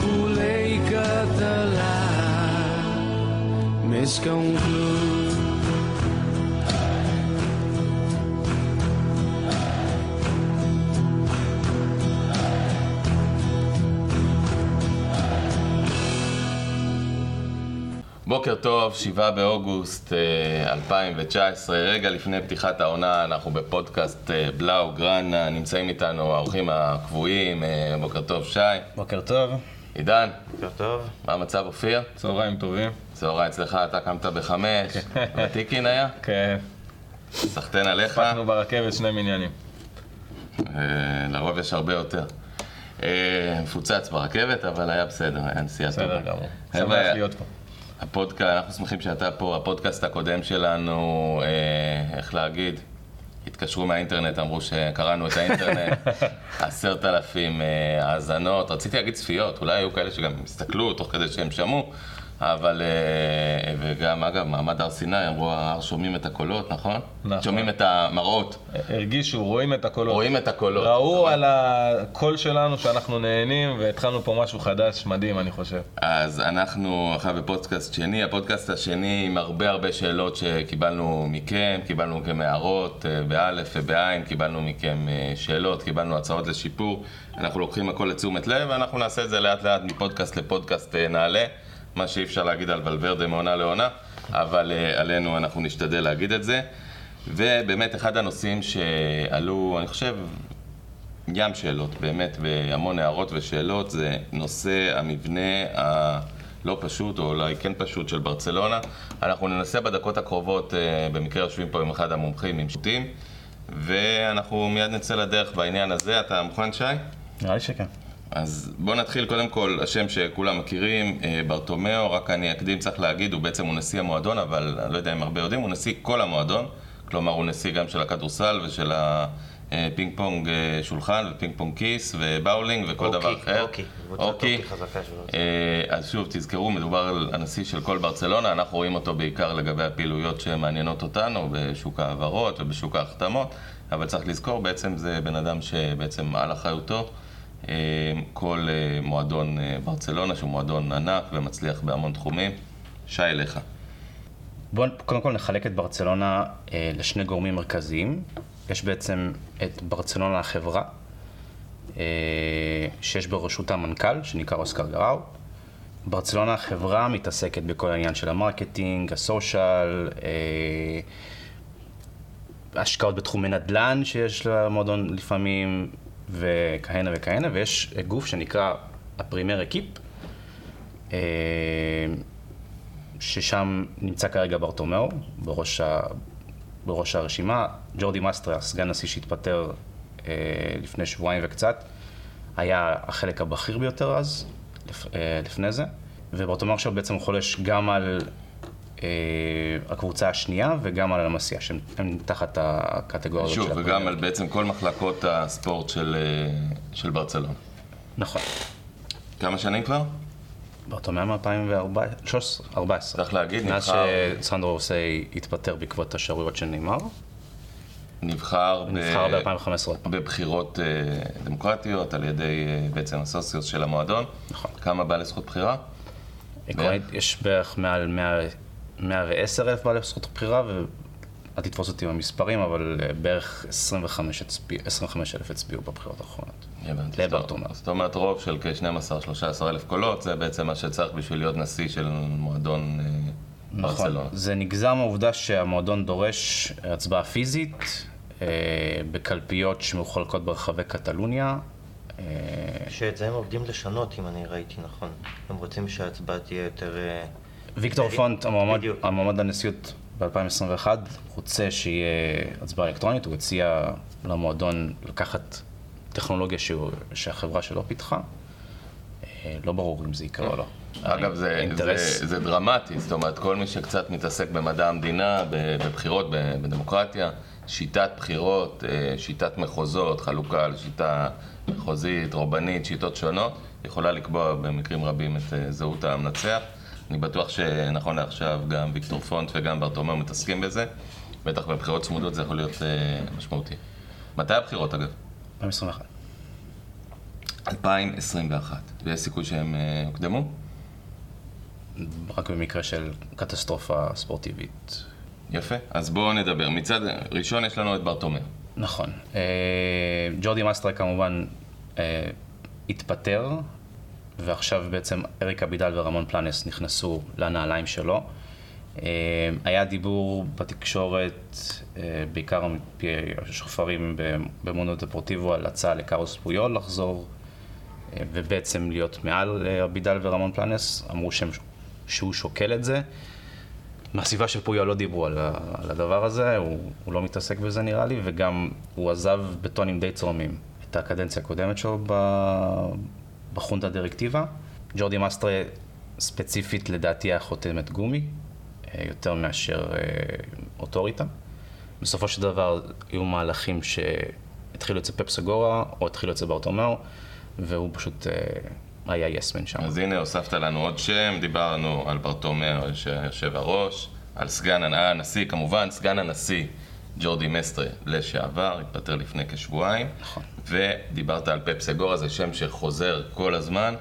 [0.00, 1.94] Culei katala
[3.90, 4.85] Meskan kulei
[18.36, 25.50] בוקר טוב, 7 באוגוסט אה, 2019, רגע לפני פתיחת העונה, אנחנו בפודקאסט אה, בלאו גרנה,
[25.50, 28.60] נמצאים איתנו האורחים הקבועים, אה, בוקר טוב שי,
[28.96, 29.50] בוקר טוב.
[29.94, 31.08] עידן, בוקר טוב.
[31.26, 32.02] מה המצב אופיר?
[32.14, 32.90] צהריים טובים.
[33.12, 34.92] צהריים אצלך, אתה קמת בחמש,
[35.36, 36.08] ותיקין היה?
[36.22, 36.56] כן.
[37.32, 39.50] סחטיין עליך, הספקנו ברכבת שני מניינים.
[40.60, 40.74] אה,
[41.30, 42.24] לרוב יש הרבה יותר.
[43.02, 46.06] אה, מפוצץ ברכבת, אבל היה בסדר, היה נסיעה טובה.
[46.06, 46.48] בסדר גמור.
[46.72, 47.44] שמח להיות פה.
[48.00, 52.80] הפודקאסט, אנחנו שמחים שאתה פה, הפודקאסט הקודם שלנו, אה, איך להגיד,
[53.46, 55.98] התקשרו מהאינטרנט, אמרו שקראנו את האינטרנט,
[56.60, 61.50] עשרת אלפים אה, האזנות, רציתי להגיד צפיות, אולי היו כאלה שגם הסתכלו תוך כדי שהם
[61.50, 61.92] שמעו,
[62.40, 67.00] אבל, אה, וגם אגב, מעמד הר סיני, אמרו, שומעים את הקולות, נכון?
[67.24, 67.42] נכון.
[67.42, 70.14] שומעים את המראות, הרגישו, רואים את הקולות.
[70.14, 70.86] רואים את הקולות.
[70.86, 75.80] ראו על הקול שלנו שאנחנו נהנים, והתחלנו פה משהו חדש, מדהים, אני חושב.
[75.96, 82.40] אז אנחנו עכשיו בפודקאסט שני, הפודקאסט השני עם הרבה הרבה שאלות שקיבלנו מכם, קיבלנו מכם
[82.40, 87.04] הערות אה, באלף ובעין, קיבלנו מכם אה, שאלות, קיבלנו הצעות לשיפור,
[87.38, 91.44] אנחנו לוקחים הכל לתשומת לב ואנחנו נעשה את זה לאט לאט מפודקאסט לפודקאסט אה, נעלה,
[91.96, 93.88] מה שאי אפשר להגיד על ולוורדה מעונה לעונה,
[94.32, 96.60] אבל אה, עלינו אנחנו נשתדל להגיד את זה.
[97.28, 100.16] ובאמת אחד הנושאים שעלו, אני חושב,
[101.34, 108.08] ים שאלות, באמת, והמון הערות ושאלות, זה נושא המבנה הלא פשוט, או אולי כן פשוט,
[108.08, 108.80] של ברצלונה.
[109.22, 113.06] אנחנו ננסה בדקות הקרובות, אה, במקרה יושבים פה עם אחד המומחים, עם שוטים,
[113.68, 116.20] ואנחנו מיד נצא לדרך בעניין הזה.
[116.20, 116.84] אתה מוכן, שי?
[117.42, 118.05] נראה לי שכן.
[118.30, 123.32] אז בואו נתחיל קודם כל, השם שכולם מכירים, אה, ברטומיאו, רק אני אקדים, צריך להגיד,
[123.32, 126.20] הוא בעצם הוא נשיא המועדון, אבל אני לא יודע אם הרבה יודעים, הוא נשיא כל
[126.20, 126.66] המועדון,
[127.04, 128.92] כלומר הוא נשיא גם של הכדורסל ושל
[129.70, 133.62] הפינג פונג אה, שולחן ופינג פונג כיס ובאולינג וכל דבר אחר.
[133.62, 134.56] הוקי, קבוצת הוקי.
[134.56, 135.24] הוקי חזקה שלו.
[135.34, 139.82] אה, אז שוב, תזכרו, מדובר על הנשיא של כל ברצלונה, אנחנו רואים אותו בעיקר לגבי
[139.82, 143.54] הפעילויות שמעניינות אותנו בשוק ההעברות ובשוק ההחתמות,
[143.92, 147.10] אבל צריך לזכור, בעצם זה בן אדם שבעצם על אחריותו
[148.32, 152.50] כל אה, מועדון אה, ברצלונה, שהוא מועדון ענק ומצליח בהמון תחומים.
[153.06, 153.60] שי, אליך.
[154.72, 158.22] בואו קודם כל נחלק את ברצלונה אה, לשני גורמים מרכזיים.
[158.70, 160.82] יש בעצם את ברצלונה החברה,
[161.96, 162.02] אה,
[163.00, 165.18] שיש בראשות המנכ"ל, שנקרא אוסקר גראו.
[166.06, 171.00] ברצלונה החברה מתעסקת בכל העניין של ה marketing, ה social, אה,
[172.80, 175.90] השקעות בתחומי נדל"ן שיש למועדון לפעמים,
[176.30, 178.74] וכהנה וכהנה, ויש גוף שנקרא
[179.18, 179.84] ה primer equip,
[181.12, 181.18] אה,
[183.20, 186.00] ששם נמצא כרגע ברטומיאו, בראש, ה...
[186.86, 187.66] בראש הרשימה.
[187.98, 189.70] ג'ורדי מסטרה, סגן נשיא שהתפטר
[190.28, 190.32] אה,
[190.82, 191.84] לפני שבועיים וקצת,
[192.56, 194.46] היה החלק הבכיר ביותר אז,
[194.88, 195.06] לפ...
[195.14, 195.84] אה, לפני זה,
[196.32, 198.20] וברטומיאו עכשיו בעצם חולש גם על
[199.88, 204.08] הקבוצה השנייה וגם על המאסיה, שהם הם תחת הקטגוריה של וגם ה primer.
[204.08, 206.52] על בעצם כל מחלקות הספורט של, אה,
[206.92, 207.52] של ברצלונה.
[208.18, 208.42] נכון.
[209.40, 210.02] כמה שנים כבר?
[210.88, 212.98] ברטומיאו מ-2014.
[212.98, 214.06] צריך להגיד, מאז נבחר,
[214.40, 216.98] שסנדרו רוסיי התפטר בעקבות השערוריות של ניימאר,
[218.22, 220.12] נבחר, ב- נבחר ב-2015 עוד פעם.
[220.12, 220.84] בבחירות אה,
[221.44, 224.24] דמוקרטיות על ידי אה, בעצם הסוציוס של המועדון.
[224.50, 224.70] נכון.
[224.80, 225.76] כמה בעלי זכות בחירה?
[226.68, 228.40] עקרונית, יש בערך מעל 100
[229.00, 235.34] 110 אלף בעלי זכות בחירה, ואל תתפוס אותי במספרים, אבל אה, בערך 25 הצביע- 25
[235.34, 236.66] אלף הצביעו בבחירות האחרונות.
[236.86, 237.22] הבנתי.
[237.72, 242.08] זאת אומרת רוב של כ-12-13 אלף קולות, זה בעצם מה שצריך בשביל להיות נשיא של
[242.28, 243.06] מועדון אה,
[243.72, 243.96] נכון.
[244.06, 244.28] ברצלונה.
[244.32, 248.06] זה נגזר מהעובדה שהמועדון דורש הצבעה פיזית
[248.42, 248.46] אה,
[249.10, 251.58] בקלפיות שמחולקות ברחבי קטלוניה.
[252.88, 255.08] שאת זה הם עובדים לשנות, אם אני ראיתי נכון.
[255.50, 256.96] הם רוצים שההצבעה תהיה יותר...
[257.76, 258.08] אה, ויקטור.
[258.08, 258.44] פונט,
[259.02, 260.86] המועמד, לנשיאות ב-2021,
[261.34, 262.06] רוצה שיהיה
[262.62, 263.82] הצבעה אלקטרונית, הוא הציע
[264.24, 265.56] למועדון לקחת
[266.12, 268.20] טכנולוגיה שהוא, שהחברה שלו פיתחה.
[269.44, 270.66] אה, לא ברור אם זה יקרה או לא.
[271.02, 276.26] אגב, זה, האינטרס- זה, זה דרמטי, זאת אומרת, כל מי שקצת מתעסק במדע המדינה, בבחירות,
[276.30, 277.30] בדמוקרטיה,
[277.66, 281.28] שיטת בחירות, אה, שיטת מחוזות, חלוקה לשיטה
[281.68, 283.52] מחוזית, רובנית, שיטות שונות,
[283.84, 286.60] יכולה לקבוע במקרים רבים את אה, זהות המנצח.
[287.10, 290.86] אני בטוח שנכון לעכשיו גם ויקטור פונט וגם ברטומיאו מתעסקים בזה.
[291.44, 293.74] בטח בבחירות צמודות זה יכול להיות אה, משמעותי.
[294.38, 295.08] מתי הבחירות אגב?
[295.62, 296.04] 2021.
[297.68, 298.80] 2021.
[299.04, 300.48] ויש סיכוי שהם אה, יוקדמו?
[302.36, 305.04] רק במקרה של קטסטרופה ספורטיבית.
[305.50, 305.74] יפה.
[305.90, 306.70] אז בואו נדבר.
[306.70, 307.00] מצד
[307.32, 308.40] ראשון יש לנו את ברטומר.
[308.76, 309.12] נכון.
[309.34, 309.40] אה,
[310.40, 311.44] ג'ורדי מאסטרה כמובן
[311.98, 312.30] אה,
[312.90, 313.50] התפטר,
[314.38, 318.22] ועכשיו בעצם אריק אבידל ורמון פלנס נכנסו לנעליים שלו.
[319.02, 321.56] אה, היה דיבור בתקשורת,
[321.96, 323.06] אה, בעיקר מפי
[323.38, 324.16] השופרים
[324.64, 327.26] במונו דפורטיבו, על הצעה לקארוס פויול לחזור
[328.12, 331.04] אה, ובעצם להיות מעל אבידל ורמון פלנס.
[331.10, 331.50] אמרו שהם,
[332.06, 333.00] שהוא שוקל את זה.
[334.14, 335.38] מהסביבה של פויו לא דיברו על,
[335.74, 340.12] על הדבר הזה, הוא, הוא לא מתעסק בזה נראה לי, וגם הוא עזב בטונים די
[340.12, 340.58] צורמים
[340.90, 341.98] את הקדנציה הקודמת שלו
[343.56, 344.44] בחונטה דירקטיבה.
[344.96, 345.62] ג'ורדי מאסטרה
[346.18, 348.24] ספציפית לדעתי היה חותמת גומי,
[348.94, 349.98] אה, יותר מאשר אה,
[350.80, 351.24] אוטוריטה.
[352.02, 352.80] בסופו של דבר
[353.12, 356.96] היו מהלכים שהתחילו אצל פפ סגורה או התחילו אצל ברטומאו,
[357.58, 358.32] והוא פשוט אה,
[359.06, 359.80] היה יסמן שם.
[359.80, 365.44] אז הנה הוספת לנו עוד שם, דיברנו על ברטומר שיושב הראש, על סגן הנ- הנשיא,
[365.48, 366.64] כמובן סגן הנשיא
[367.18, 370.42] ג'ורדי מסטרה לשעבר, התפטר לפני כשבועיים, נכון.
[370.66, 373.94] ודיברת על פפ סגורה, זה שם שחוזר כל הזמן.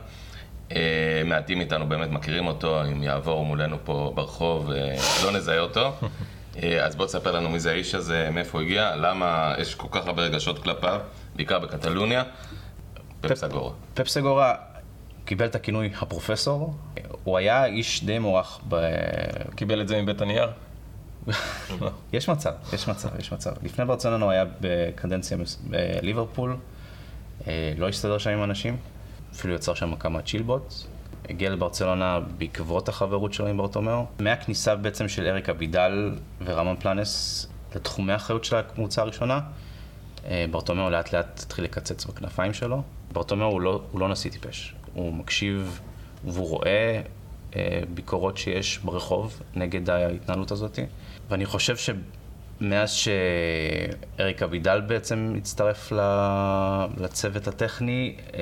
[0.71, 5.91] אה, מעטים איתנו באמת מכירים אותו, אם יעבור מולנו פה ברחוב, אה, לא נזהה אותו.
[6.63, 9.88] אה, אז בוא תספר לנו מי זה האיש הזה, מאיפה הוא הגיע, למה יש כל
[9.91, 11.00] כך הרבה רגשות כלפיו,
[11.35, 12.23] בעיקר בקטלוניה.
[13.21, 13.71] פפ פפ- סגורה.
[13.94, 14.56] פפ סגורה
[15.25, 16.73] קיבל את הכינוי הפרופסור,
[17.23, 18.75] הוא היה איש די מוערך ב...
[19.56, 20.50] קיבל את זה מבית הנייר?
[22.13, 23.51] יש מצב, יש מצב, יש מצב.
[23.63, 25.38] לפני ברצלונה הוא היה בקדנציה
[25.69, 26.57] בליברפול,
[27.48, 28.77] אה, לא הסתדר שם עם אנשים,
[29.33, 30.74] אפילו יצר שם כמה צ'ילבוט.
[31.30, 34.06] הגיע לברצלונה בעקבות החברות שלו עם ברטומאו.
[34.19, 36.12] מהכניסה בעצם של אריק אבידל
[36.45, 39.39] ורמון פלנס לתחומי האחריות של הקבוצה הראשונה,
[40.25, 42.81] אה, ברטומאו לאט לאט התחיל לקצץ בכנפיים שלו.
[43.13, 45.80] ברטומאו הוא לא, הוא לא נשיא טיפש, הוא מקשיב
[46.25, 47.01] והוא רואה
[47.56, 50.80] אה, ביקורות שיש ברחוב נגד ההתנהלות הזאת.
[51.30, 55.92] ואני חושב שמאז שאריק אבידל בעצם הצטרף
[56.98, 58.39] לצוות הטכני, אה,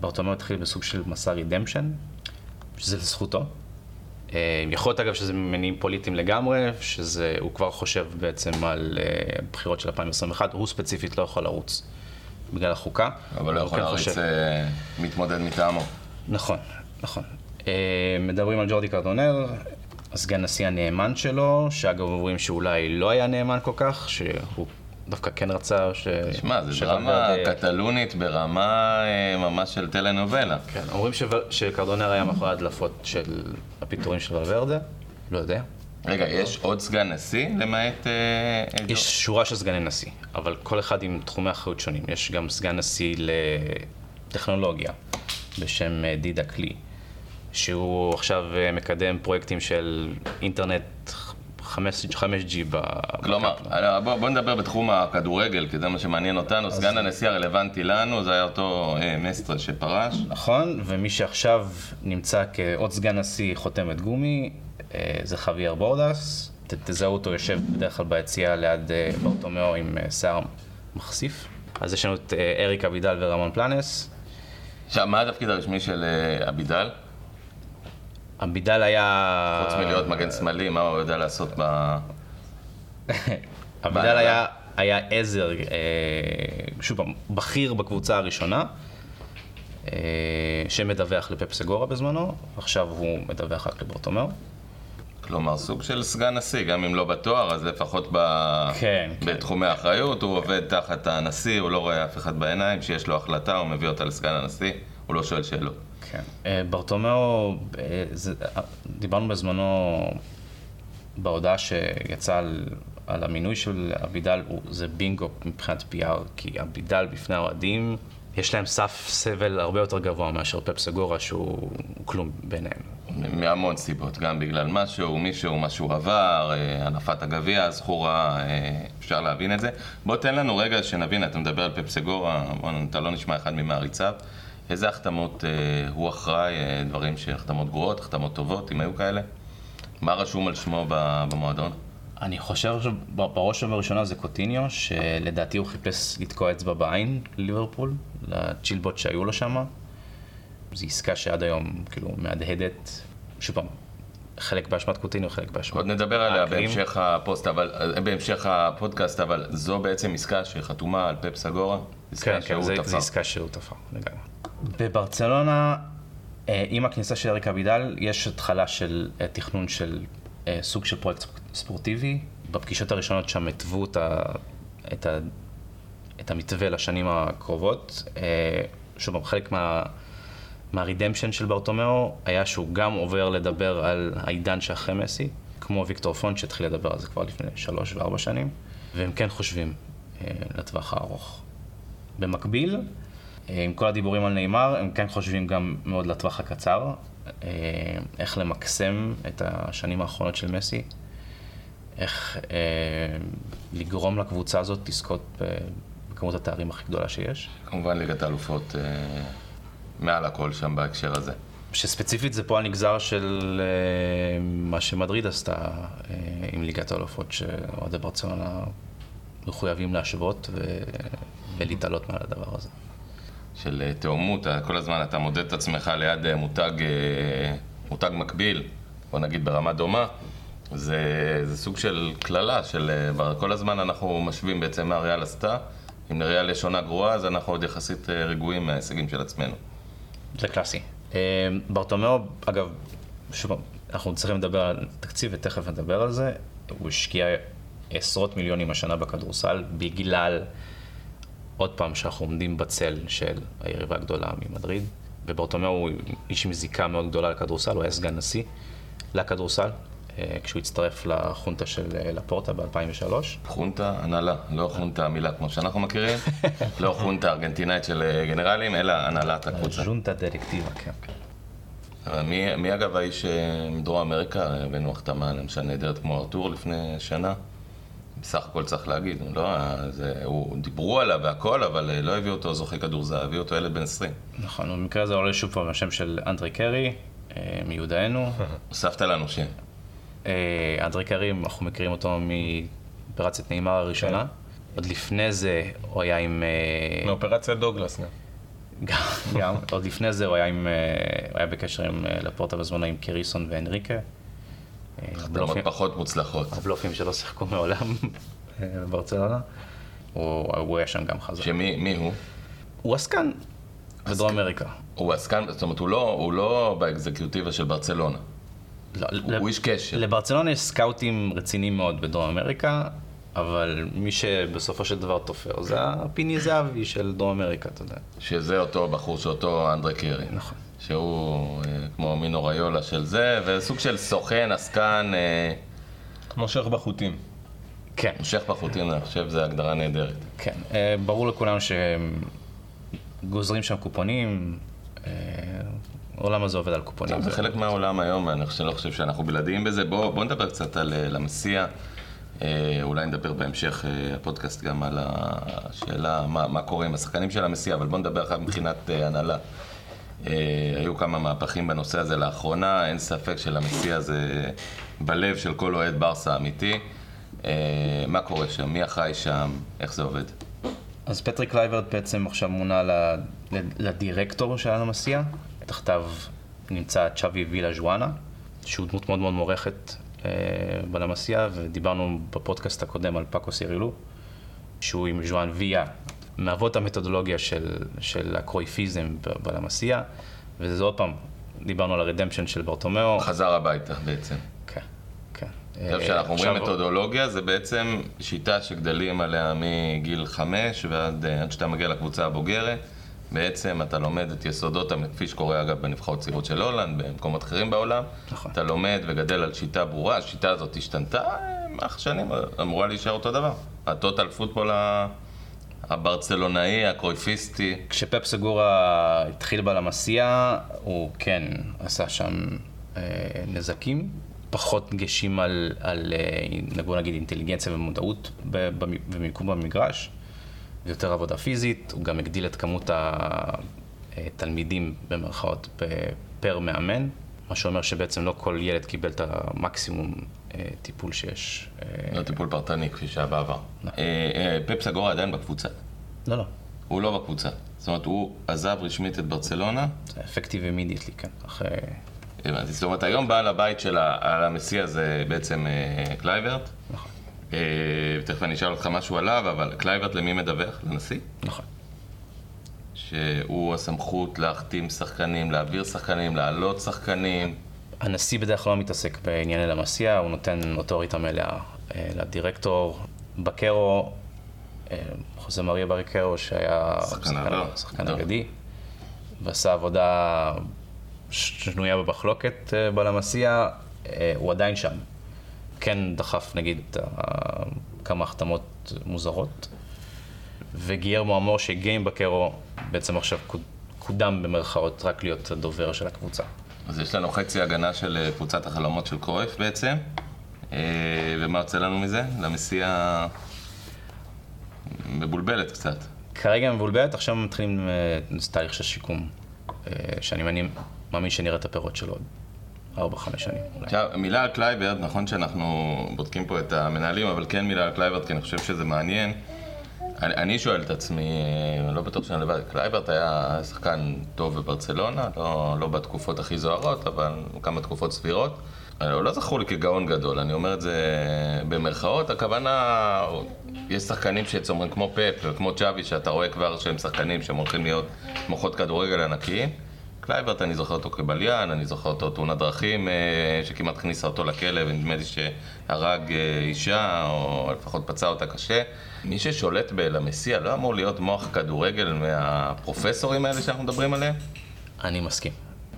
[0.00, 1.90] ברטומאו התחיל בסוג של מסע רידמפשן,
[2.76, 3.44] שזה לזכותו.
[4.34, 9.38] אה, יכול להיות אגב שזה ממניעים פוליטיים לגמרי, שזה, הוא כבר חושב בעצם על אה,
[9.52, 11.82] בחירות של 2021, הוא ספציפית לא יכול לרוץ
[12.54, 13.10] בגלל החוקה.
[13.38, 14.08] אבל לא יכול כן להריץ
[14.98, 15.82] מתמודד מטעמו.
[16.28, 16.58] נכון,
[17.02, 17.22] נכון.
[18.20, 19.46] מדברים על ג'ורדי קרדונר,
[20.14, 24.66] הסגן נשיא הנאמן שלו, שאגב אומרים שאולי לא היה נאמן כל כך, שהוא
[25.08, 26.08] דווקא כן רצה ש...
[26.40, 30.58] שמע, זה שוולברדה- דרמה קטלונית ברמה אה, ממש של טלנובלה.
[30.72, 33.42] כן, אומרים שוול- שקרדונר היה מאחורי ההדלפות של
[33.82, 34.78] הפיטורים של ולוורדה,
[35.30, 35.62] לא יודע.
[36.06, 38.06] רגע, יש עוד סגן נשיא למעט...
[38.06, 38.12] אה,
[38.80, 42.02] אה, יש שורה של סגני נשיא, אבל כל אחד עם תחומי אחריות שונים.
[42.08, 43.16] יש גם סגן נשיא
[44.28, 44.90] לטכנולוגיה
[45.58, 45.90] בשם
[46.20, 46.72] דידה קלי,
[47.54, 50.08] שהוא עכשיו אה, מקדם פרויקטים של
[50.42, 50.82] אינטרנט
[51.62, 52.24] 5, 5G
[52.70, 52.80] ב...
[53.22, 53.54] כלומר.
[53.72, 56.70] אה, בוא, בוא נדבר בתחום הכדורגל, כי זה מה שמעניין אותנו.
[56.70, 60.14] סגן הנשיא הרלוונטי לנו, זה היה אותו אה, מסטרה שפרש.
[60.28, 61.68] נכון, ומי שעכשיו
[62.02, 64.50] נמצא כעוד סגן נשיא חותמת גומי,
[64.94, 66.50] אה, זה חוויאר בורדס.
[66.66, 70.40] ת- תזהו אותו יושב בדרך כלל ביציאה ליד אה, ברטומיאו עם אה, שיער
[70.96, 71.48] מכסיף.
[71.80, 74.10] אז יש לנו את אה, אריק אבידל ורמון פלנס.
[74.86, 76.88] עכשיו, מה התפקיד הרשמי של אה, אבידל?
[78.40, 79.62] אבידל היה...
[79.64, 81.96] חוץ מלהיות מגן שמאלי, מה הוא יודע לעשות ב...
[83.86, 84.16] אבידל.
[84.16, 85.56] היה, היה עזר, אה,
[86.80, 88.64] שוב פעם, בכיר בקבוצה הראשונה,
[89.92, 89.98] אה,
[90.68, 94.28] שמדווח לפפ סגורה בזמנו, עכשיו הוא מדווח רק לברטומיאו.
[95.20, 98.18] כלומר, סוג של סגן נשיא, גם אם לא בתואר, אז לפחות ב...
[98.80, 99.26] כן, כן.
[99.26, 103.56] בתחומי האחריות, הוא עובד תחת הנשיא, הוא לא רואה אף אחד בעיניים, שיש לו החלטה,
[103.56, 104.72] הוא מביא אותה לסגן הנשיא,
[105.06, 105.76] הוא לא שואל שאלות.
[106.10, 106.22] כן.
[106.46, 108.04] אה, ברטומיאו, אה,
[108.56, 108.62] אה,
[108.98, 109.98] דיברנו בזמנו
[111.16, 112.64] בהודעה שיצאה על,
[113.06, 117.96] על המינוי של אבידל, זה בינגו מבחינת PR, כי אבידל בפני האוהדים,
[118.36, 122.80] יש להם סף סבל הרבה יותר גבוה מאשר פפ סגורה, שהוא הוא כלום ביניהם.
[123.32, 128.38] מהמון סיבות, גם בגלל משהו, מישהו, מה שהוא עבר, הנפת הגביע הזכורה,
[128.98, 129.70] אפשר להבין את זה.
[130.06, 134.12] בוא תן לנו רגע שנבין, אתה מדבר על פפסגורה, בוא, אתה לא נשמע אחד ממעריציו.
[134.70, 139.20] איזה החתמות אה, הוא אחראי, אה, דברים שהחתמות גרועות, החתמות טובות, אם היו כאלה?
[140.00, 141.72] מה רשום על שמו במועדון?
[142.22, 147.94] אני חושב שבראש ובראשונה זה קוטיניו, שלדעתי הוא חיפש לתקוע אצבע בעין לליברפול,
[148.28, 149.64] לצ'ילבוט שהיו לו שם.
[150.72, 153.00] זו עסקה שעד היום כאילו מהדהדת.
[153.40, 153.66] שוב פעם,
[154.38, 155.76] חלק באשמת קוטיניו, חלק באשמת...
[155.76, 156.64] עוד נדבר עליה האחרים.
[156.64, 161.78] בהמשך הפוסט, אבל, אה, בהמשך הפודקאסט, אבל זו בעצם עסקה שחתומה על פפ סגורה?
[162.12, 162.82] עסקה כן, כן.
[162.82, 164.33] זו עסקה שהוא תפר, לגמרי.
[164.62, 165.76] בברצלונה,
[166.48, 170.04] אה, עם הכניסה של אריק אבידל, יש התחלה של אה, תכנון של
[170.48, 172.20] אה, סוג של פרויקט ספורטיבי.
[172.50, 174.22] בפגישות הראשונות שם התוו את, ה,
[174.92, 175.18] את, ה,
[176.20, 178.02] את המתווה לשנים הקרובות.
[178.96, 179.82] שוב, חלק מה...
[180.72, 185.28] מהרידמפשן של ברטומיאו היה שהוא גם עובר לדבר על העידן שאחרי מסי,
[185.60, 188.48] כמו ויקטור פונט שהתחיל לדבר על זה כבר לפני שלוש וארבע שנים,
[188.94, 189.72] והם כן חושבים
[190.58, 191.42] לטווח הארוך.
[192.18, 192.80] במקביל,
[193.48, 196.94] עם כל הדיבורים על נאמר, הם כן חושבים גם מאוד לטווח הקצר,
[197.44, 197.50] אה,
[198.18, 200.82] איך למקסם את השנים האחרונות של מסי,
[201.98, 203.16] איך אה,
[203.72, 205.44] לגרום לקבוצה הזאת לזכות ב-
[206.12, 207.48] בכמות התארים הכי גדולה שיש.
[207.66, 209.22] כמובן ליגת האלופות אה,
[210.00, 211.32] מעל הכל שם בהקשר הזה.
[211.72, 216.16] שספציפית זה פועל נגזר של אה, מה שמדריד עשתה אה,
[216.52, 218.60] עם ליגת האלופות, שאוהדי ברצלונה
[219.46, 220.60] מחויבים להשוות ו...
[221.56, 222.68] ולהתעלות מעל הדבר הזה.
[223.62, 226.72] של אה, תאומות, אה, כל הזמן אתה מודד את עצמך ליד אה, מותג,
[227.90, 228.62] מותג מקביל,
[229.10, 230.06] בוא נגיד ברמה דומה,
[230.72, 231.00] זה,
[231.44, 232.90] זה סוג של קללה, של
[233.38, 235.56] כל הזמן אנחנו משווים בעצם מה ריאל עשתה,
[236.12, 239.54] אם לריאל יש עונה גרועה אז אנחנו עוד יחסית רגועים מההישגים של עצמנו.
[240.38, 240.82] זה קלאסי.
[241.68, 242.68] ברטומיאו, אגב,
[243.32, 243.60] שוב,
[243.92, 246.32] אנחנו צריכים לדבר על תקציב ותכף נדבר על זה.
[246.78, 247.26] הוא השקיע
[247.90, 250.42] עשרות מיליונים השנה בכדורסל בגלל,
[251.56, 254.82] עוד פעם, שאנחנו עומדים בצל של היריבה הגדולה ממדריד.
[255.26, 255.90] וברטומיאו הוא
[256.30, 258.42] איש עם זיקה מאוד גדולה לכדורסל, הוא היה סגן נשיא
[259.14, 259.70] לכדורסל,
[260.18, 263.12] אה, כשהוא הצטרף לחונטה של אה, לפורטה ב-2003.
[263.46, 266.18] חונטה, הנהלה, לא חונטה המילה כמו שאנחנו מכירים,
[266.80, 269.84] לא חונטה ארגנטינאית של אה, גנרלים, אלא הנהלת הקבוצה.
[269.84, 270.90] ז'ונטה דירקטיבה, כן.
[272.06, 273.24] אבל מי, מי אגב האיש
[273.70, 277.34] מדרום אמריקה, הבאנו החתמה למשל נהדרת כמו ארתור לפני שנה?
[278.24, 282.34] בסך הכל צריך להגיד, הוא לא, זה, הוא, דיברו עליו והכל, אבל אה, לא הביאו
[282.34, 284.12] אותו זוכה כדורזהב, הביאו אותו ילד בן 20.
[284.38, 286.94] נכון, במקרה הזה עולה שוב פעם השם של אנדרי קרי,
[287.36, 288.32] אה, מיודענו.
[288.68, 289.44] הוספת לנו שם.
[290.26, 294.26] אה, אנדרי קרי, אנחנו מכירים אותו מאופרציית נעימר הראשונה.
[294.76, 296.42] עוד לפני זה הוא היה עם...
[297.06, 298.00] מאופרציה דוגלס
[298.84, 298.96] גם.
[299.34, 300.66] גם, עוד לפני זה הוא היה, עם,
[301.30, 303.94] הוא היה בקשר עם לפורטה בזמנו עם קריסון ואנריקה.
[305.02, 306.52] אה, הבלופים- פחות מוצלחות.
[306.52, 307.76] הבלופים שלא שיחקו מעולם
[308.62, 309.38] אה, בברצלונה.
[310.12, 311.42] הוא, הוא היה שם גם חזק.
[311.42, 312.12] שמי מי הוא?
[312.82, 313.30] הוא עסקן
[314.10, 314.64] בדרום אמריקה.
[314.94, 318.18] הוא עסקן, זאת אומרת, הוא לא, הוא לא באקזקיוטיבה של ברצלונה.
[319.00, 319.98] לא, הוא, ל- הוא איש קשר.
[319.98, 322.88] לברצלונה יש סקאוטים רציניים מאוד בדרום אמריקה,
[323.36, 327.96] אבל מי שבסופו של דבר תופר זה הפיני זהבי של דרום אמריקה, אתה יודע.
[328.18, 330.24] שזה אותו בחור שאותו אנדרי קרי.
[330.32, 330.58] נכון.
[330.86, 335.52] שהוא אה, כמו מינו ריולה של זה, וסוג של סוכן, עסקן, אה,
[336.36, 337.16] מושך בחוטים.
[337.96, 340.14] כן, מושך בחוטין, אני חושב שזו הגדרה נהדרת.
[340.38, 340.54] כן.
[340.74, 341.58] אה, ברור לכולנו
[343.22, 344.58] שגוזרים שם קופונים,
[345.06, 345.12] אה,
[346.18, 347.22] העולם הזה עובד על קופונים.
[347.22, 349.84] זה חלק מהעולם היום, אני לא חושב שאנחנו בלעדיים בזה.
[349.84, 351.66] בואו בוא נדבר קצת על למסיע.
[352.42, 357.74] אה, אולי נדבר בהמשך הפודקאסט גם על השאלה מה, מה קורה עם השחקנים של המסיה,
[357.74, 359.36] אבל בואו נדבר עכשיו מבחינת הנהלה.
[360.26, 360.32] אה,
[360.76, 364.50] היו כמה מהפכים בנושא הזה לאחרונה, אין ספק שלמסיה זה
[365.00, 366.78] בלב של כל אוהד ברסה אמיתי.
[367.44, 368.70] אה, מה קורה שם?
[368.70, 369.50] מי אחראי שם?
[369.80, 370.24] איך זה עובד?
[371.06, 372.82] אז פטריק קלייברט בעצם עכשיו מונה
[373.78, 375.22] לדירקטור של המסיה.
[375.66, 376.04] תחתיו
[376.70, 378.08] נמצא צ'אבי וילאז'ואנה,
[378.64, 380.30] שהוא דמות מאוד מאוד מוערכת אה,
[380.90, 383.92] בלמסיע, ודיברנו בפודקאסט הקודם על פאקו סירילו,
[384.80, 385.84] שהוא עם ז'ואן ויה,
[386.38, 390.02] מאבות המתודולוגיה של, של הקרויפיזם בלמסיע,
[390.60, 391.12] וזה עוד פעם,
[391.62, 393.20] דיברנו על הרדמפשן של ברטומיאו.
[393.20, 394.34] חזר הביתה בעצם.
[394.66, 394.80] כן,
[395.34, 395.46] כן.
[395.74, 401.42] עכשיו, אה, כשאנחנו אומרים עכשיו- מתודולוגיה, זה בעצם שיטה שגדלים עליה מגיל חמש ועד אה,
[401.42, 402.78] עד שאתה מגיע לקבוצה הבוגרת.
[403.32, 408.02] בעצם אתה לומד את יסודות, כפי שקורה אגב בנבחרות צעירות של הולנד, במקומות אחרים בעולם.
[408.32, 408.52] נכון.
[408.52, 411.38] אתה לומד וגדל על שיטה ברורה, השיטה הזאת השתנתה, אה,
[411.80, 413.52] אך שנים אמורה להישאר אותו דבר.
[413.86, 414.70] הטוטל פוטבול
[415.88, 417.74] הברצלונאי, הקרויפיסטי.
[417.90, 418.68] כשפפ סגורה
[419.28, 421.42] התחיל בלמסיע, הוא כן
[421.78, 422.34] עשה שם
[422.96, 423.02] אה,
[423.52, 424.08] נזקים,
[424.50, 430.10] פחות דגשים על, על אה, נגיד אינטליגנציה ומודעות ב- במ- ומיקום במגרש,
[430.86, 432.90] ויותר עבודה פיזית, הוא גם הגדיל את כמות
[434.16, 435.84] התלמידים במרכאות ב-
[436.40, 437.08] פר מאמן,
[437.48, 440.14] מה שאומר שבעצם לא כל ילד קיבל את המקסימום
[440.54, 441.68] אה, טיפול שיש.
[441.82, 443.58] אה, לא טיפול פרטני כפי שהיה בעבר.
[443.84, 443.98] נכון.
[443.98, 445.68] אה, אה, פפ סגורה עדיין בקבוצה.
[446.26, 446.44] לא, לא,
[446.88, 447.48] הוא לא בקבוצה.
[447.78, 449.86] זאת אומרת, הוא עזב רשמית את ברצלונה.
[450.06, 451.68] זה effective immediately, כן, אחרי...
[452.44, 452.72] הבנתי.
[452.72, 456.70] זאת אומרת, היום בעל הבית של המסיה זה בעצם אה, קלייברט.
[456.90, 457.10] נכון.
[457.52, 457.58] אה,
[458.24, 460.80] תכף אני אשאל אותך משהו עליו, אבל קלייברט למי מדווח?
[460.90, 461.20] לנשיא?
[461.42, 461.64] נכון.
[463.08, 467.54] שהוא הסמכות להחתים שחקנים, להעביר שחקנים, להעלות שחקנים.
[468.00, 471.58] הנשיא בדרך כלל לא מתעסק בענייני למסיע, הוא נותן אוטוריטה מלאה
[471.94, 473.00] אה, לדירקטור.
[473.38, 474.12] בקרו,
[474.90, 474.98] אה,
[475.36, 476.96] חוזה מריה ברקרו, שהיה
[477.76, 478.20] שחקן טוב.
[478.20, 478.44] אגדי,
[479.42, 480.52] ועשה עבודה
[481.30, 483.68] שנויה במחלוקת אה, בלמסיע,
[484.36, 484.92] הוא עדיין שם.
[485.80, 486.80] כן דחף נגיד
[488.04, 489.68] כמה החתמות מוזרות,
[490.74, 492.52] וגיירמו אמור שהגיע עם בקרו,
[492.90, 493.60] בעצם עכשיו קוד-
[493.98, 496.42] קודם במרכאות רק להיות הדובר של הקבוצה.
[496.88, 499.96] אז יש לנו חצי הגנה של אה, קבוצת החלומות של קרויף בעצם.
[500.72, 500.78] אה,
[501.40, 502.22] ומה יוצא לנו מזה?
[502.40, 503.26] למסיה
[505.08, 505.96] מבולבלת קצת.
[506.34, 508.18] כרגע מבולבלת, עכשיו מתחילים אה,
[508.50, 509.28] תהליך של שיקום,
[510.20, 510.68] שאני מאמין,
[511.12, 512.16] מאמין שנראה את הפירות שלו
[512.96, 513.84] עוד 4-5 שנים אולי.
[513.84, 518.24] עכשיו, מילה על קלייברט, נכון שאנחנו בודקים פה את המנהלים, אבל כן מילה על קלייברט,
[518.24, 519.32] כי אני חושב שזה מעניין.
[520.22, 521.42] אני, אני שואל את עצמי,
[521.86, 527.06] אה, לא בטוח שאני לבד, קלייברט היה שחקן טוב בברצלונה, לא, לא בתקופות הכי זוהרות,
[527.06, 528.58] אבל כמה תקופות סבירות.
[529.02, 530.94] אה, הוא לא זכור לי כגאון גדול, אני אומר את זה
[531.68, 533.22] במרכאות, הכוונה,
[533.90, 538.06] יש שחקנים שאומרים כמו פפ וכמו צ'אבי, שאתה רואה כבר שהם שחקנים שהם הולכים להיות
[538.48, 539.68] מוחות כדורגל ענקיים.
[540.24, 544.80] קלייברט, אני זוכר אותו כבליין, אני זוכר אותו תאונת דרכים, אה, שכמעט הכניסה אותו לכלא,
[544.86, 548.82] ונדמה לי שהרג אה, אישה, או לפחות פצע אותה קשה.
[549.24, 554.34] מי ששולט בלמסיה לא אמור להיות מוח כדורגל מהפרופסורים האלה שאנחנו מדברים עליהם?
[555.04, 555.52] אני מסכים.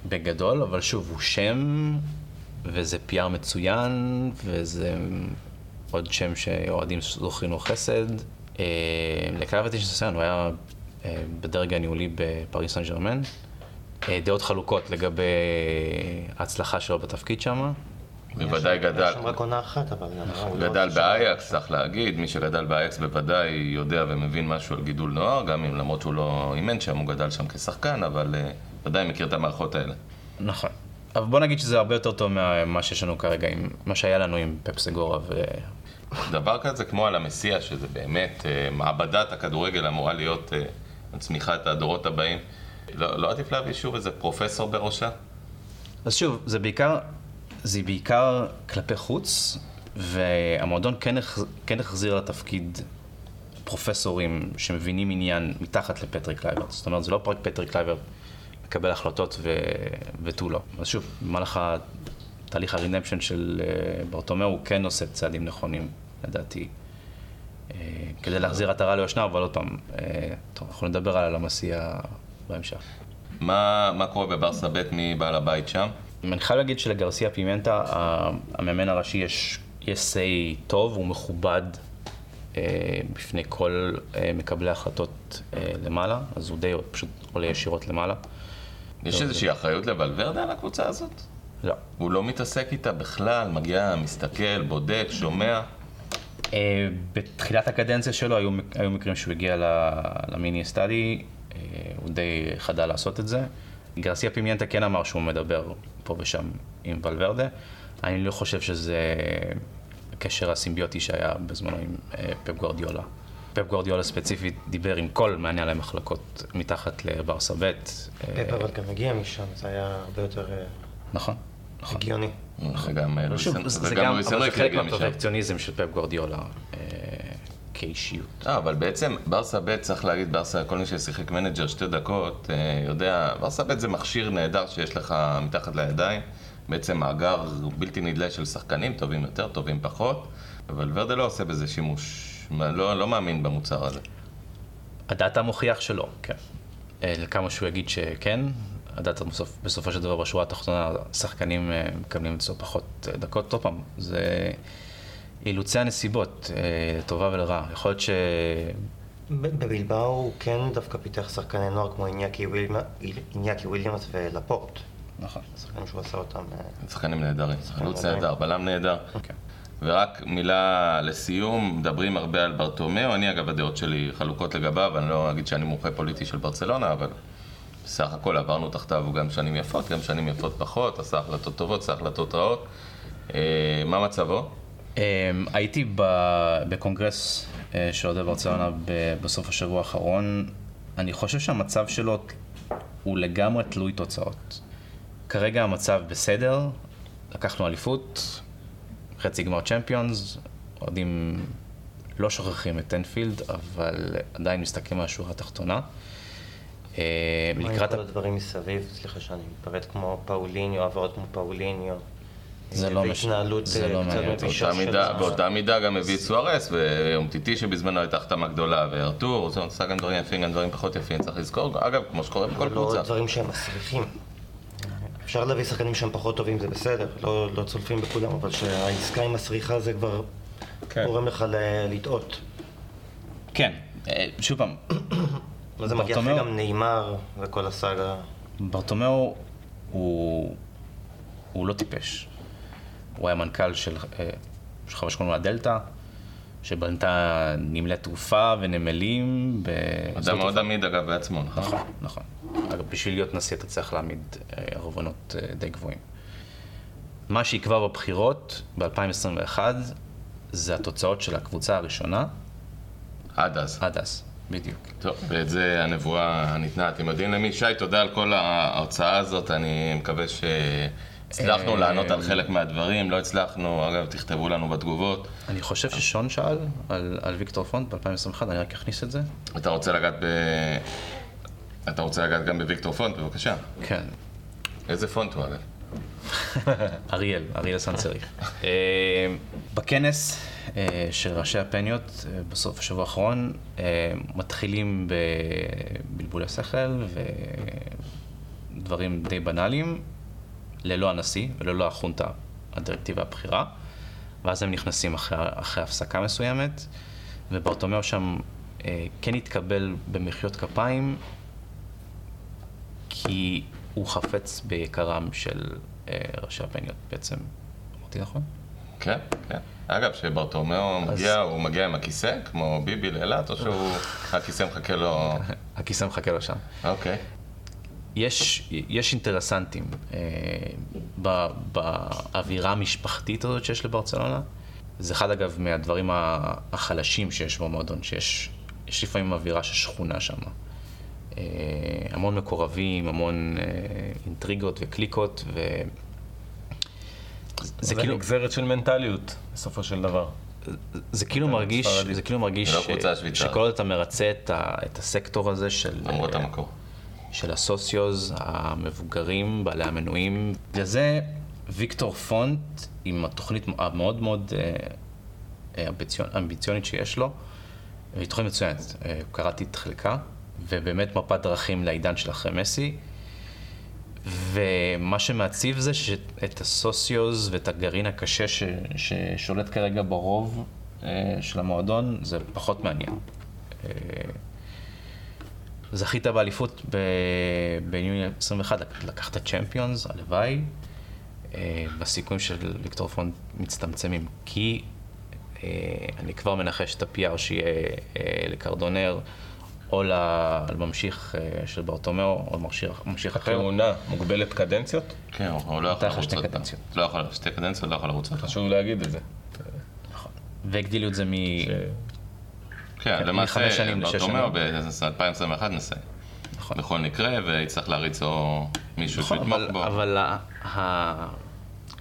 [0.09, 1.92] בגדול, אבל שוב, הוא שם,
[2.64, 4.95] וזה PR מצוין, וזה
[5.90, 8.06] עוד שם שאוהדים זוכרים לו חסד.
[8.61, 8.64] אה,
[9.38, 10.50] לקלייברט יש ניסיון, הוא היה
[11.40, 13.21] בדרג הניהולי בפריס סן ג'רמן.
[14.09, 15.23] אה, דעות חלוקות לגבי
[16.39, 17.73] ההצלחה שלו בתפקיד שם.
[18.37, 19.03] בוודאי גדל.
[19.03, 22.65] היה שם רק עונה אחת, אבל גם הוא לא גדל באייקס, צריך להגיד, מי שגדל
[22.65, 26.97] באייקס בוודאי יודע ומבין משהו על גידול נוער, גם אם למרות שהוא לא אימן שם,
[26.97, 28.50] הוא גדל שם כשחקן, אבל אה,
[28.87, 29.95] ודאי מכיר את המערכות האלה.
[30.41, 30.71] נכון.
[31.17, 34.37] אבל בוא נגיד שזה הרבה יותר טוב ממה שיש לנו כרגע, עם מה שהיה לנו
[34.37, 35.43] עם פפ סגורה ו...
[36.30, 40.52] דבר כזה כמו על המסיע, שזה באמת אה, מעבדת הכדורגל אמורה להיות
[41.19, 42.39] צמיחת הדורות הבאים.
[42.97, 45.11] לא, לא עדיף להביא שוב איזה פרופסור בראשה?
[46.04, 46.99] אז שוב, זה בעיקר,
[47.63, 49.59] זה בעיקר כלפי חוץ,
[49.97, 52.78] והמועדון כן, החז, כן החזיר לתפקיד
[53.65, 56.71] פרופסורים שמבינים עניין מתחת לפטריק קלייברט.
[56.71, 57.99] זאת אומרת, זה לא רק פטריק קלייברט
[58.65, 59.56] מקבל החלטות ו...
[60.23, 60.61] ותו לא.
[60.78, 61.61] אז שוב, במהלך
[62.50, 65.89] תהליך ה reinvention של אה, ברטומיאו, הוא כן עושה צעדים נכונים,
[66.25, 66.69] לדעתי,
[67.75, 67.76] אה,
[68.23, 71.99] כדי להחזיר עטרה ליושנה, אבל עוד פעם, אה, טוב, אנחנו נדבר על המסיה
[72.49, 72.82] בהמשך.
[73.41, 75.89] מה, מה קורה בברסה ב' מי בעל הבית שם?
[76.25, 77.85] אני חייב להגיד שלגרסיה פימנטה,
[78.54, 81.63] המאמן הראשי, יש, יש say טוב, הוא מכובד
[82.56, 82.63] אה,
[83.13, 88.15] בפני כל אה, מקבלי ההחלטות אה, למעלה, אז הוא די פשוט עולה ישירות למעלה.
[89.04, 91.11] יש איזושהי אחריות לוולברדה על הקבוצה הזאת?
[91.65, 91.75] לא.
[91.99, 95.61] הוא לא מתעסק איתה בכלל, מגיע, מסתכל, בודק, שומע.
[96.52, 99.56] אה, בתחילת הקדנציה שלו היו, היו מקרים שהוא הגיע
[100.28, 101.23] למיני סטאדי,
[101.97, 103.40] הוא די חדל לעשות את זה.
[103.99, 105.73] גרסיה פימיינטה כן אמר שהוא מדבר
[106.04, 106.45] פה ושם
[106.84, 107.49] עם ולוורדה.
[108.04, 109.14] אני לא חושב שזה
[110.12, 113.02] הקשר הסימביוטי שהיה בזמנו עם אה, פפ גוורדיולה.
[113.52, 117.62] פפ גוורדיולה ספציפית דיבר עם כל מאמני המחלקות מתחת לברסה ב'.
[117.62, 117.73] אה,
[118.19, 120.62] פפ אבל גם הגיע משם, זה היה הרבה יותר אה,
[121.12, 121.34] נכון,
[121.82, 121.97] נכון.
[121.97, 122.26] הגיוני.
[122.26, 122.69] אה,
[123.28, 124.47] לואיס- זה גם, לואיס אבל זה
[124.82, 124.92] משם.
[124.92, 126.36] מהפרפקציוניזם של פפ גוורדיולה
[126.75, 126.86] אה,
[127.76, 128.47] כאישיות.
[128.47, 132.84] אה, אבל בעצם ברסה ב', צריך להגיד, ברסה, כל מי ששיחק manager שתי דקות, אה,
[132.86, 136.21] יודע, ברסה ב' זה מכשיר נהדר שיש לך מתחת לידיים.
[136.69, 137.45] בעצם מאגר
[137.78, 140.28] בלתי נדלה של שחקנים, טובים יותר, טובים פחות,
[140.69, 142.32] אבל ולוורדה לא עושה בזה שימוש.
[142.50, 144.00] לא, לא מאמין במוצר הזה.
[145.08, 146.34] הדאטה מוכיח שלא, כן.
[147.02, 148.41] אה, לכמה שהוא יגיד שכן,
[148.97, 153.52] הדאטה בסוף, בסופו של דבר בשורה התחתונה, שחקנים אה, מקבלים אצלו פחות דקות.
[153.52, 154.50] עוד פעם, זה
[155.47, 156.63] אילוצי הנסיבות, אה,
[156.99, 157.67] לטובה ולרעה.
[157.73, 158.11] יכול להיות ש...
[159.30, 163.04] בבלבאו הוא כן דווקא פיתח שחקני נוער כמו איניאקי וויליאמ-
[163.35, 164.78] איניאקי וויליאמס ולפורט.
[165.19, 165.43] נכון.
[165.63, 166.39] שחקנים שהוא עשה אותם.
[166.52, 168.04] אה, שחקנים נהדרים, חלוץ.
[168.04, 168.97] נהדר, בלם נהדר.
[169.15, 169.37] אוקיי.
[169.82, 175.30] ורק מילה לסיום, מדברים הרבה על ברטומיאו, אני אגב הדעות שלי חלוקות לגביו, אני לא
[175.30, 177.09] אגיד שאני מומחה פוליטי של ברצלונה, אבל
[177.85, 181.93] בסך הכל עברנו תחתיו גם שנים יפות, גם שנים יפות פחות, עשה החלטות טובות, עשה
[181.93, 182.67] החלטות רעות.
[183.35, 183.41] אה,
[183.87, 184.49] מה מצבו?
[184.97, 185.02] אמ,
[185.52, 190.49] הייתי ב- בקונגרס אה, של אוהדי ברצלונה ב- בסוף השבוע האחרון.
[190.99, 192.19] אני חושב שהמצב שלו
[193.02, 194.61] הוא לגמרי תלוי תוצאות.
[195.28, 196.69] כרגע המצב בסדר,
[197.35, 198.41] לקחנו אליפות,
[199.21, 200.39] חצי גמר צ'מפיונס,
[200.80, 201.45] אוהדים
[202.19, 205.80] לא שוכחים את אנפילד, אבל עדיין מסתכלים על השורה התחתונה.
[206.99, 211.97] אה, מה עם כל הדברים מסביב, סליחה שאני מתפרט כמו פאוליניו, העברות כמו פאוליניו.
[212.71, 214.45] זה לא והתנהלות זה אה, לא קצת מעניין אותי.
[214.45, 218.49] מבישה באותה מידה, ה- באותה מידה גם הביא את סוארס, ויום טיטי שבזמנו הייתה החתמה
[218.49, 222.25] גדולה, וארתור, אומרת, עשה גם דברים יפים, גם דברים פחות יפים, צריך לזכור, אגב, כמו
[222.25, 223.02] שקורה בכל לא קבוצה.
[223.02, 224.05] דברים שהם מסריחים.
[225.25, 229.35] אפשר להביא שחקנים שהם פחות טובים, זה בסדר, לא, לא צולפים בכולם, אבל שהעסקה עם
[229.35, 230.23] הסריחה זה כבר
[230.91, 231.05] כן.
[231.07, 231.45] גורם לך
[231.91, 232.41] לטעות.
[233.55, 233.73] כן,
[234.09, 234.75] אה, שוב פעם,
[235.81, 238.15] וזה מגיע אחרי גם נאמר וכל הסאגה.
[238.61, 239.35] ברטומיאו
[239.93, 240.55] הוא,
[241.52, 242.29] הוא לא טיפש.
[243.17, 244.31] הוא היה מנכ"ל של, אה,
[244.89, 245.79] של חברה שקוראים לה דלתא,
[246.63, 249.63] שבנתה נמלי תעופה ונמלים.
[249.63, 250.59] בשדות אדם מאוד.
[250.59, 251.63] עמיד אגב בעצמו, נכון?
[251.65, 252.23] נכון, נכון.
[252.73, 255.99] אגב, בשביל להיות נשיא אתה צריך להעמיד אה, ערבונות אה, די גבוהים.
[257.29, 259.59] מה שיקבע בבחירות ב-2021
[260.52, 262.25] זה התוצאות של הקבוצה הראשונה
[263.37, 263.79] עד אז.
[263.81, 264.79] עד אז, בדיוק.
[265.00, 267.52] טוב, ואת זה הנבואה ניתנה, אתם יודעים למי?
[267.52, 273.19] שי, תודה על כל ההוצאה הזאת, אני מקווה שהצלחנו אה, לענות על חלק מהדברים, לא
[273.19, 275.28] הצלחנו, אגב, תכתבו לנו בתגובות.
[275.49, 276.58] אני חושב ששון שאל
[276.89, 279.21] על, על ויקטור פונט ב-2021, אני רק אכניס את זה.
[279.56, 280.26] אתה רוצה לגעת ב...
[281.89, 283.56] אתה רוצה לגעת גם בוויקטור פונט, בבקשה.
[283.82, 284.02] כן,
[284.89, 285.60] איזה פונט הוא אגב?
[287.12, 288.26] אריאל, אריאל סנסריך.
[288.65, 289.34] אה,
[289.75, 290.41] בכנס
[290.76, 293.52] אה, של ראשי הפניות בסוף השבוע האחרון,
[294.34, 295.08] מתחילים
[296.17, 297.04] בבלבולי שכל
[298.76, 300.02] ודברים די בנאליים,
[300.87, 302.27] ללא הנשיא וללא החונטה,
[302.73, 303.65] הדירקטיבה הבכירה,
[304.45, 306.87] ואז הם נכנסים אחרי, אחרי הפסקה מסוימת,
[307.51, 308.37] וברטומיאו שם
[308.85, 311.17] אה, כן התקבל במחיאות כפיים,
[313.09, 315.77] כי הוא חפץ ביקרם של
[316.09, 317.37] אה, ראשי הפניות בעצם.
[318.01, 318.43] אמרתי נכון?
[319.01, 319.19] כן,
[319.49, 319.59] כן.
[319.89, 323.91] אגב, כשברטומיאו מגיע, הוא מגיע עם הכיסא, כמו ביבי לאילת, או שהוא...
[324.33, 325.33] הכיסא מחכה לו...
[325.77, 326.57] הכיסא מחכה לו שם.
[326.85, 327.13] אוקיי.
[327.13, 327.21] יש,
[328.17, 330.19] יש אינטרסנטים אה,
[331.23, 334.41] ב- באווירה המשפחתית הזאת שיש לברצלונה.
[334.99, 338.50] זה אחד אגב מהדברים החלשים שיש במועדון, שיש
[338.89, 340.35] יש לפעמים אווירה של שכונה שם.
[341.39, 341.43] אה,
[342.11, 343.65] המון מקורבים, המון אה,
[344.26, 345.61] אינטריגות וקליקות, ו...
[347.63, 350.29] זה זה כאילו, נגזרת של מנטליות, בסופו של דבר.
[351.13, 351.87] זה כאילו מרגיש.
[352.13, 353.39] זה כאילו מרגיש זה לא ש-.
[353.39, 356.00] שכל עוד אתה מרצה את, ה, את הסקטור הזה של...
[356.05, 356.69] למרות אה, המקור.
[357.37, 360.53] של הסוציוז המבוגרים, בעלי המנויים.
[360.75, 361.21] לזה
[361.69, 362.59] ויקטור פונט,
[363.05, 364.75] עם התוכנית המאוד מאוד אה,
[365.79, 367.33] אה, אמביציונ, אמביציונית שיש לו,
[368.17, 368.97] היא תוכנית מצוינת.
[369.05, 370.17] אה, קראתי את חלקה,
[370.69, 372.97] ובאמת מפת דרכים לעידן של אחרי מסי.
[374.25, 378.63] ומה שמעציב זה שאת הסוציוז ואת הגרעין הקשה ש,
[378.97, 380.67] ששולט כרגע ברוב
[381.41, 383.19] של המועדון, זה פחות מעניין.
[385.93, 386.97] אה, זכית באליפות ב-
[387.91, 390.61] ביוני 21, לק- לקחת צ'מפיונס, הלוואי.
[391.55, 394.83] אה, בסיכויים של ויקטור פונט מצטמצמים, כי
[395.65, 395.69] אה,
[396.19, 397.65] אני כבר מנחש את ה-PR שיהיה
[398.17, 399.19] אה, לקרדונר,
[399.93, 403.53] או לממשיך אה, של ברטומיאו, או לממשיך ממשיך אחר.
[403.53, 405.05] כהונה מוגבלת קדנציות?
[405.33, 406.37] כן, הוא לא יכול לרוץ שתי.
[406.43, 406.81] קדנציות.
[406.97, 408.29] לא יכול, שתי קדנציות לא יכול לרוץ.
[408.33, 409.19] חשוב להגיד את זה.
[410.65, 411.33] והגדילו את זה מ...
[413.06, 413.60] כן, כן, למעשה,
[414.00, 415.12] ברטומיאו שנים.
[415.19, 416.00] ב-2021 נסיים.
[416.56, 416.76] נכון.
[416.76, 418.66] בכל מקרה, ויצטרך להריץ או
[418.97, 419.86] מישהו נכון, שיתמוך אבל, בו.
[419.86, 420.19] אבל
[420.64, 421.28] ה,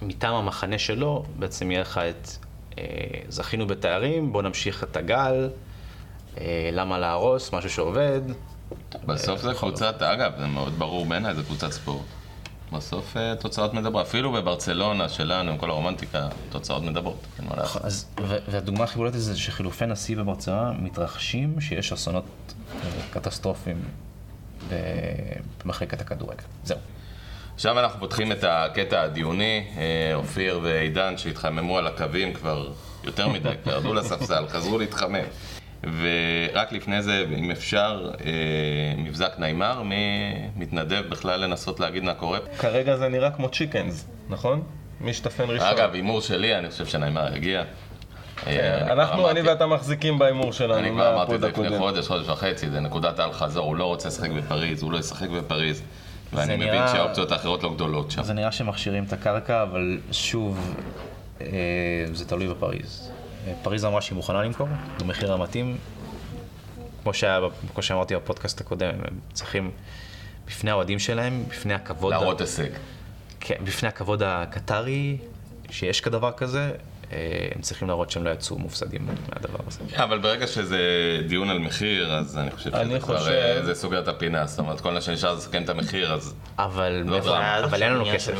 [0.02, 2.30] מטעם המחנה שלו, בעצם יהיה לך את
[2.78, 2.84] אה,
[3.28, 5.50] זכינו בתארים, בוא נמשיך את הגל,
[6.38, 8.20] אה, למה להרוס, משהו שעובד.
[9.04, 12.04] בסוף זה בכל קבוצת, אגב, זה מאוד ברור בעיניי, זה קבוצת ספורט.
[12.72, 14.06] בסוף אה, תוצאות מדברות.
[14.06, 17.26] אפילו בברצלונה שלנו, עם כל הרומנטיקה, תוצאות מדברות.
[17.82, 18.06] אז,
[18.48, 22.24] והדוגמה הכי בולטת זה שחילופי נשיא בברצלונה מתרחשים שיש אסונות
[22.84, 23.82] אה, קטסטרופיים
[24.70, 24.74] ב-
[25.64, 26.44] במחלקת הכדורגל.
[26.64, 26.78] זהו.
[27.54, 29.64] עכשיו אנחנו פותחים את הקטע הדיוני.
[29.76, 32.72] אה, אופיר ועידן שהתחממו על הקווים כבר
[33.04, 35.24] יותר מדי, כבר ירדו לספסל, חזרו להתחמם.
[35.82, 38.30] ורק לפני זה, אם אפשר, אה,
[38.96, 42.38] מבזק נעימר, מי מתנדב בכלל לנסות להגיד מה קורה?
[42.58, 44.62] כרגע זה נראה כמו צ'יקנס, נכון?
[45.00, 45.66] מי שטפן ראשון.
[45.66, 47.62] אגב, הימור שלי, אני חושב שנעימר יגיע.
[48.44, 51.78] כן, אה, אנחנו, כבר אני ואתה מחזיקים בהימור שלנו, אני כבר אמרתי את זה לפני.
[51.78, 55.28] חודש, חודש וחצי, זה נקודת האל חזור, הוא לא רוצה לשחק בפריז, הוא לא ישחק
[55.28, 55.82] בפריז.
[56.32, 58.22] ואני מבין שהאופציות האחרות לא גדולות שם.
[58.22, 60.76] זה נראה שמכשירים את הקרקע, אבל שוב,
[61.40, 61.46] אה,
[62.12, 63.10] זה תלוי בפריז.
[63.62, 64.68] פריז אמרה שהיא מוכנה למכור,
[65.00, 65.76] במחיר המתאים.
[67.02, 67.40] כמו, שהיה,
[67.74, 69.70] כמו שאמרתי בפודקאסט הקודם, הם צריכים,
[70.46, 72.68] בפני האוהדים שלהם, בפני הכבוד, להראות הישג.
[73.40, 75.16] כן, בפני הכבוד הקטרי,
[75.70, 76.70] שיש כדבר כזה,
[77.12, 77.18] אה,
[77.54, 79.80] הם צריכים להראות שהם לא יצאו מופסדים מהדבר הזה.
[79.96, 80.80] אבל ברגע שזה
[81.28, 84.46] דיון על מחיר, אז אני חושב אני שזה כבר, חושב- אה, זה סוגר את הפינה,
[84.46, 86.34] זאת אומרת, כל מה שנשאר זה לסכם את המחיר, אז...
[86.58, 87.18] אבל, לא.
[87.64, 88.34] אבל אין לנו כסף.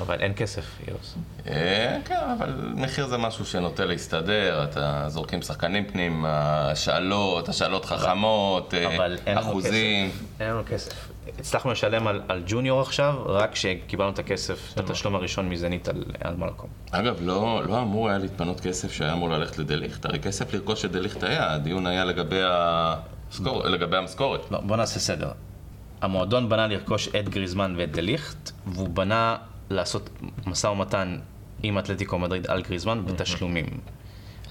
[0.00, 1.14] אבל אין כסף, יוס.
[1.46, 8.74] אה, כן, אבל מחיר זה משהו שנוטה להסתדר, אתה זורקים שחקנים פנים, השאלות, השאלות חכמות,
[8.74, 10.10] אה, אחוזים.
[10.40, 11.08] אין לנו כסף.
[11.38, 16.04] הצלחנו לשלם על, על ג'וניור עכשיו, רק כשקיבלנו את הכסף, את התשלום הראשון מזנית על,
[16.20, 16.70] על מלקום.
[16.90, 20.92] אגב, לא, לא אמור היה להתפנות כסף שהיה אמור ללכת לדליכט, הרי כסף לרכוש את
[20.92, 24.50] דליכט היה, הדיון היה לגבי, המשכור, לגבי המשכורת.
[24.50, 25.30] לא, בוא נעשה סדר.
[26.00, 29.36] המועדון בנה לרכוש את גריזמן ואת דליכט, והוא בנה
[29.70, 30.10] לעשות
[30.46, 31.18] משא ומתן
[31.62, 33.66] עם אתלטיקו מדריד על גריזמן בתשלומים.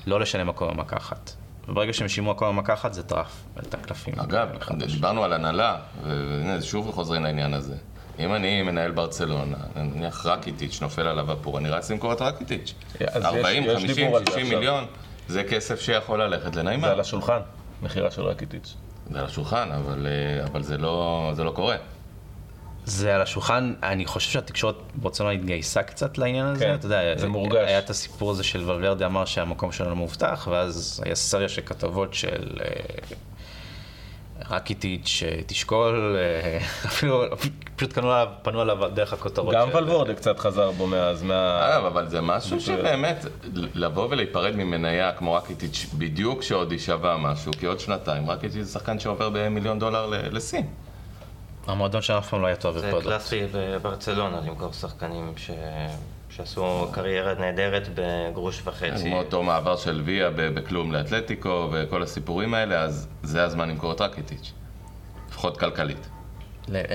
[0.07, 1.31] לא לשלם מקום במכה אחת.
[1.67, 4.13] וברגע שהם שילמו מקום במכה אחת זה טרף את הקלפים.
[4.19, 4.47] אגב.
[4.87, 7.75] דיברנו על הנהלה, והנה שוב חוזרים לעניין הזה.
[8.19, 12.73] אם אני מנהל ברצלונה, נניח רקיטיץ' נופל עליו הפור, אני רץ למכור את רקיטיץ'.
[13.07, 14.57] אז יש- 40, יש 50, דיבור על זה 60 עכשיו.
[14.59, 14.85] מיליון,
[15.27, 16.87] זה כסף שיכול ללכת זה לנעימה.
[16.87, 17.39] על השולחן,
[17.81, 18.73] מכירה של רקיטיץ'.
[19.11, 21.75] זה על השולחן, אבל, אה, אבל זה, לא, זה לא קורה.
[22.89, 27.27] זה על השולחן, אני חושב שהתקשורת ברצלונה התגייסה קצת לעניין הזה, כן, אתה יודע, זה
[27.27, 27.55] מורגש.
[27.67, 32.13] היה את הסיפור הזה של ולוורדי אמר שהמקום שלנו מאובטח, ואז היה סריה של כתבות
[32.13, 32.65] של אה,
[34.49, 37.23] רקיטיץ' אה, תשקול, אה, אפילו
[37.75, 39.53] פשוט עליו, פנו עליו דרך הכותרות.
[39.55, 41.59] גם של- ולוורדה קצת חזר בו מאז, מה...
[41.69, 47.51] אגב, אבל זה משהו שבאמת, לבוא ולהיפרד ממניה כמו רקיטיץ' בדיוק שעוד היא שווה משהו,
[47.59, 50.67] כי עוד שנתיים רקיטיץ' זה שחקן שעובר במיליון דולר ל- לסין.
[51.67, 53.03] המועדון שלנו אף פעם לא היה טוב זה בפודות.
[53.03, 55.51] קלאסי בברצלונה, למכור שחקנים ש...
[56.29, 59.03] שעשו קריירה נהדרת בגרוש וחצי.
[59.03, 64.01] כמו אותו מעבר של ויה בכלום לאתלטיקו וכל הסיפורים האלה, אז זה הזמן למכור את
[64.01, 64.51] רקיטיץ'.
[65.29, 66.09] לפחות כלכלית.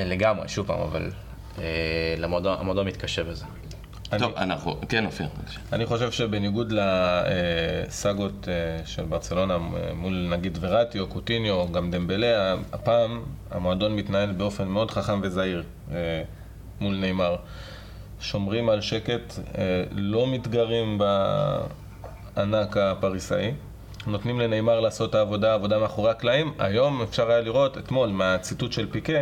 [0.07, 1.11] לגמרי, שוב פעם, אבל
[1.59, 1.65] אה,
[2.19, 3.45] למועדון- המועדון מתקשה בזה.
[4.19, 5.27] טוב, אנחנו, כן אופיר.
[5.73, 11.91] אני חושב שבניגוד לסאגות אה, של ברצלונה אה, מול נגיד וראטי או קוטיניו או גם
[11.91, 16.23] דמבלה, הפעם המועדון מתנהל באופן מאוד חכם וזהיר אה,
[16.81, 17.37] מול נאמר.
[18.21, 19.35] שומרים על שקט,
[19.93, 20.99] לא מתגרים
[22.37, 23.53] בענק הפריסאי.
[24.07, 26.53] נותנים לנאמר לעשות את העבודה, עבודה מאחורי הקלעים.
[26.59, 29.13] היום אפשר היה לראות, אתמול, מהציטוט של פיקה,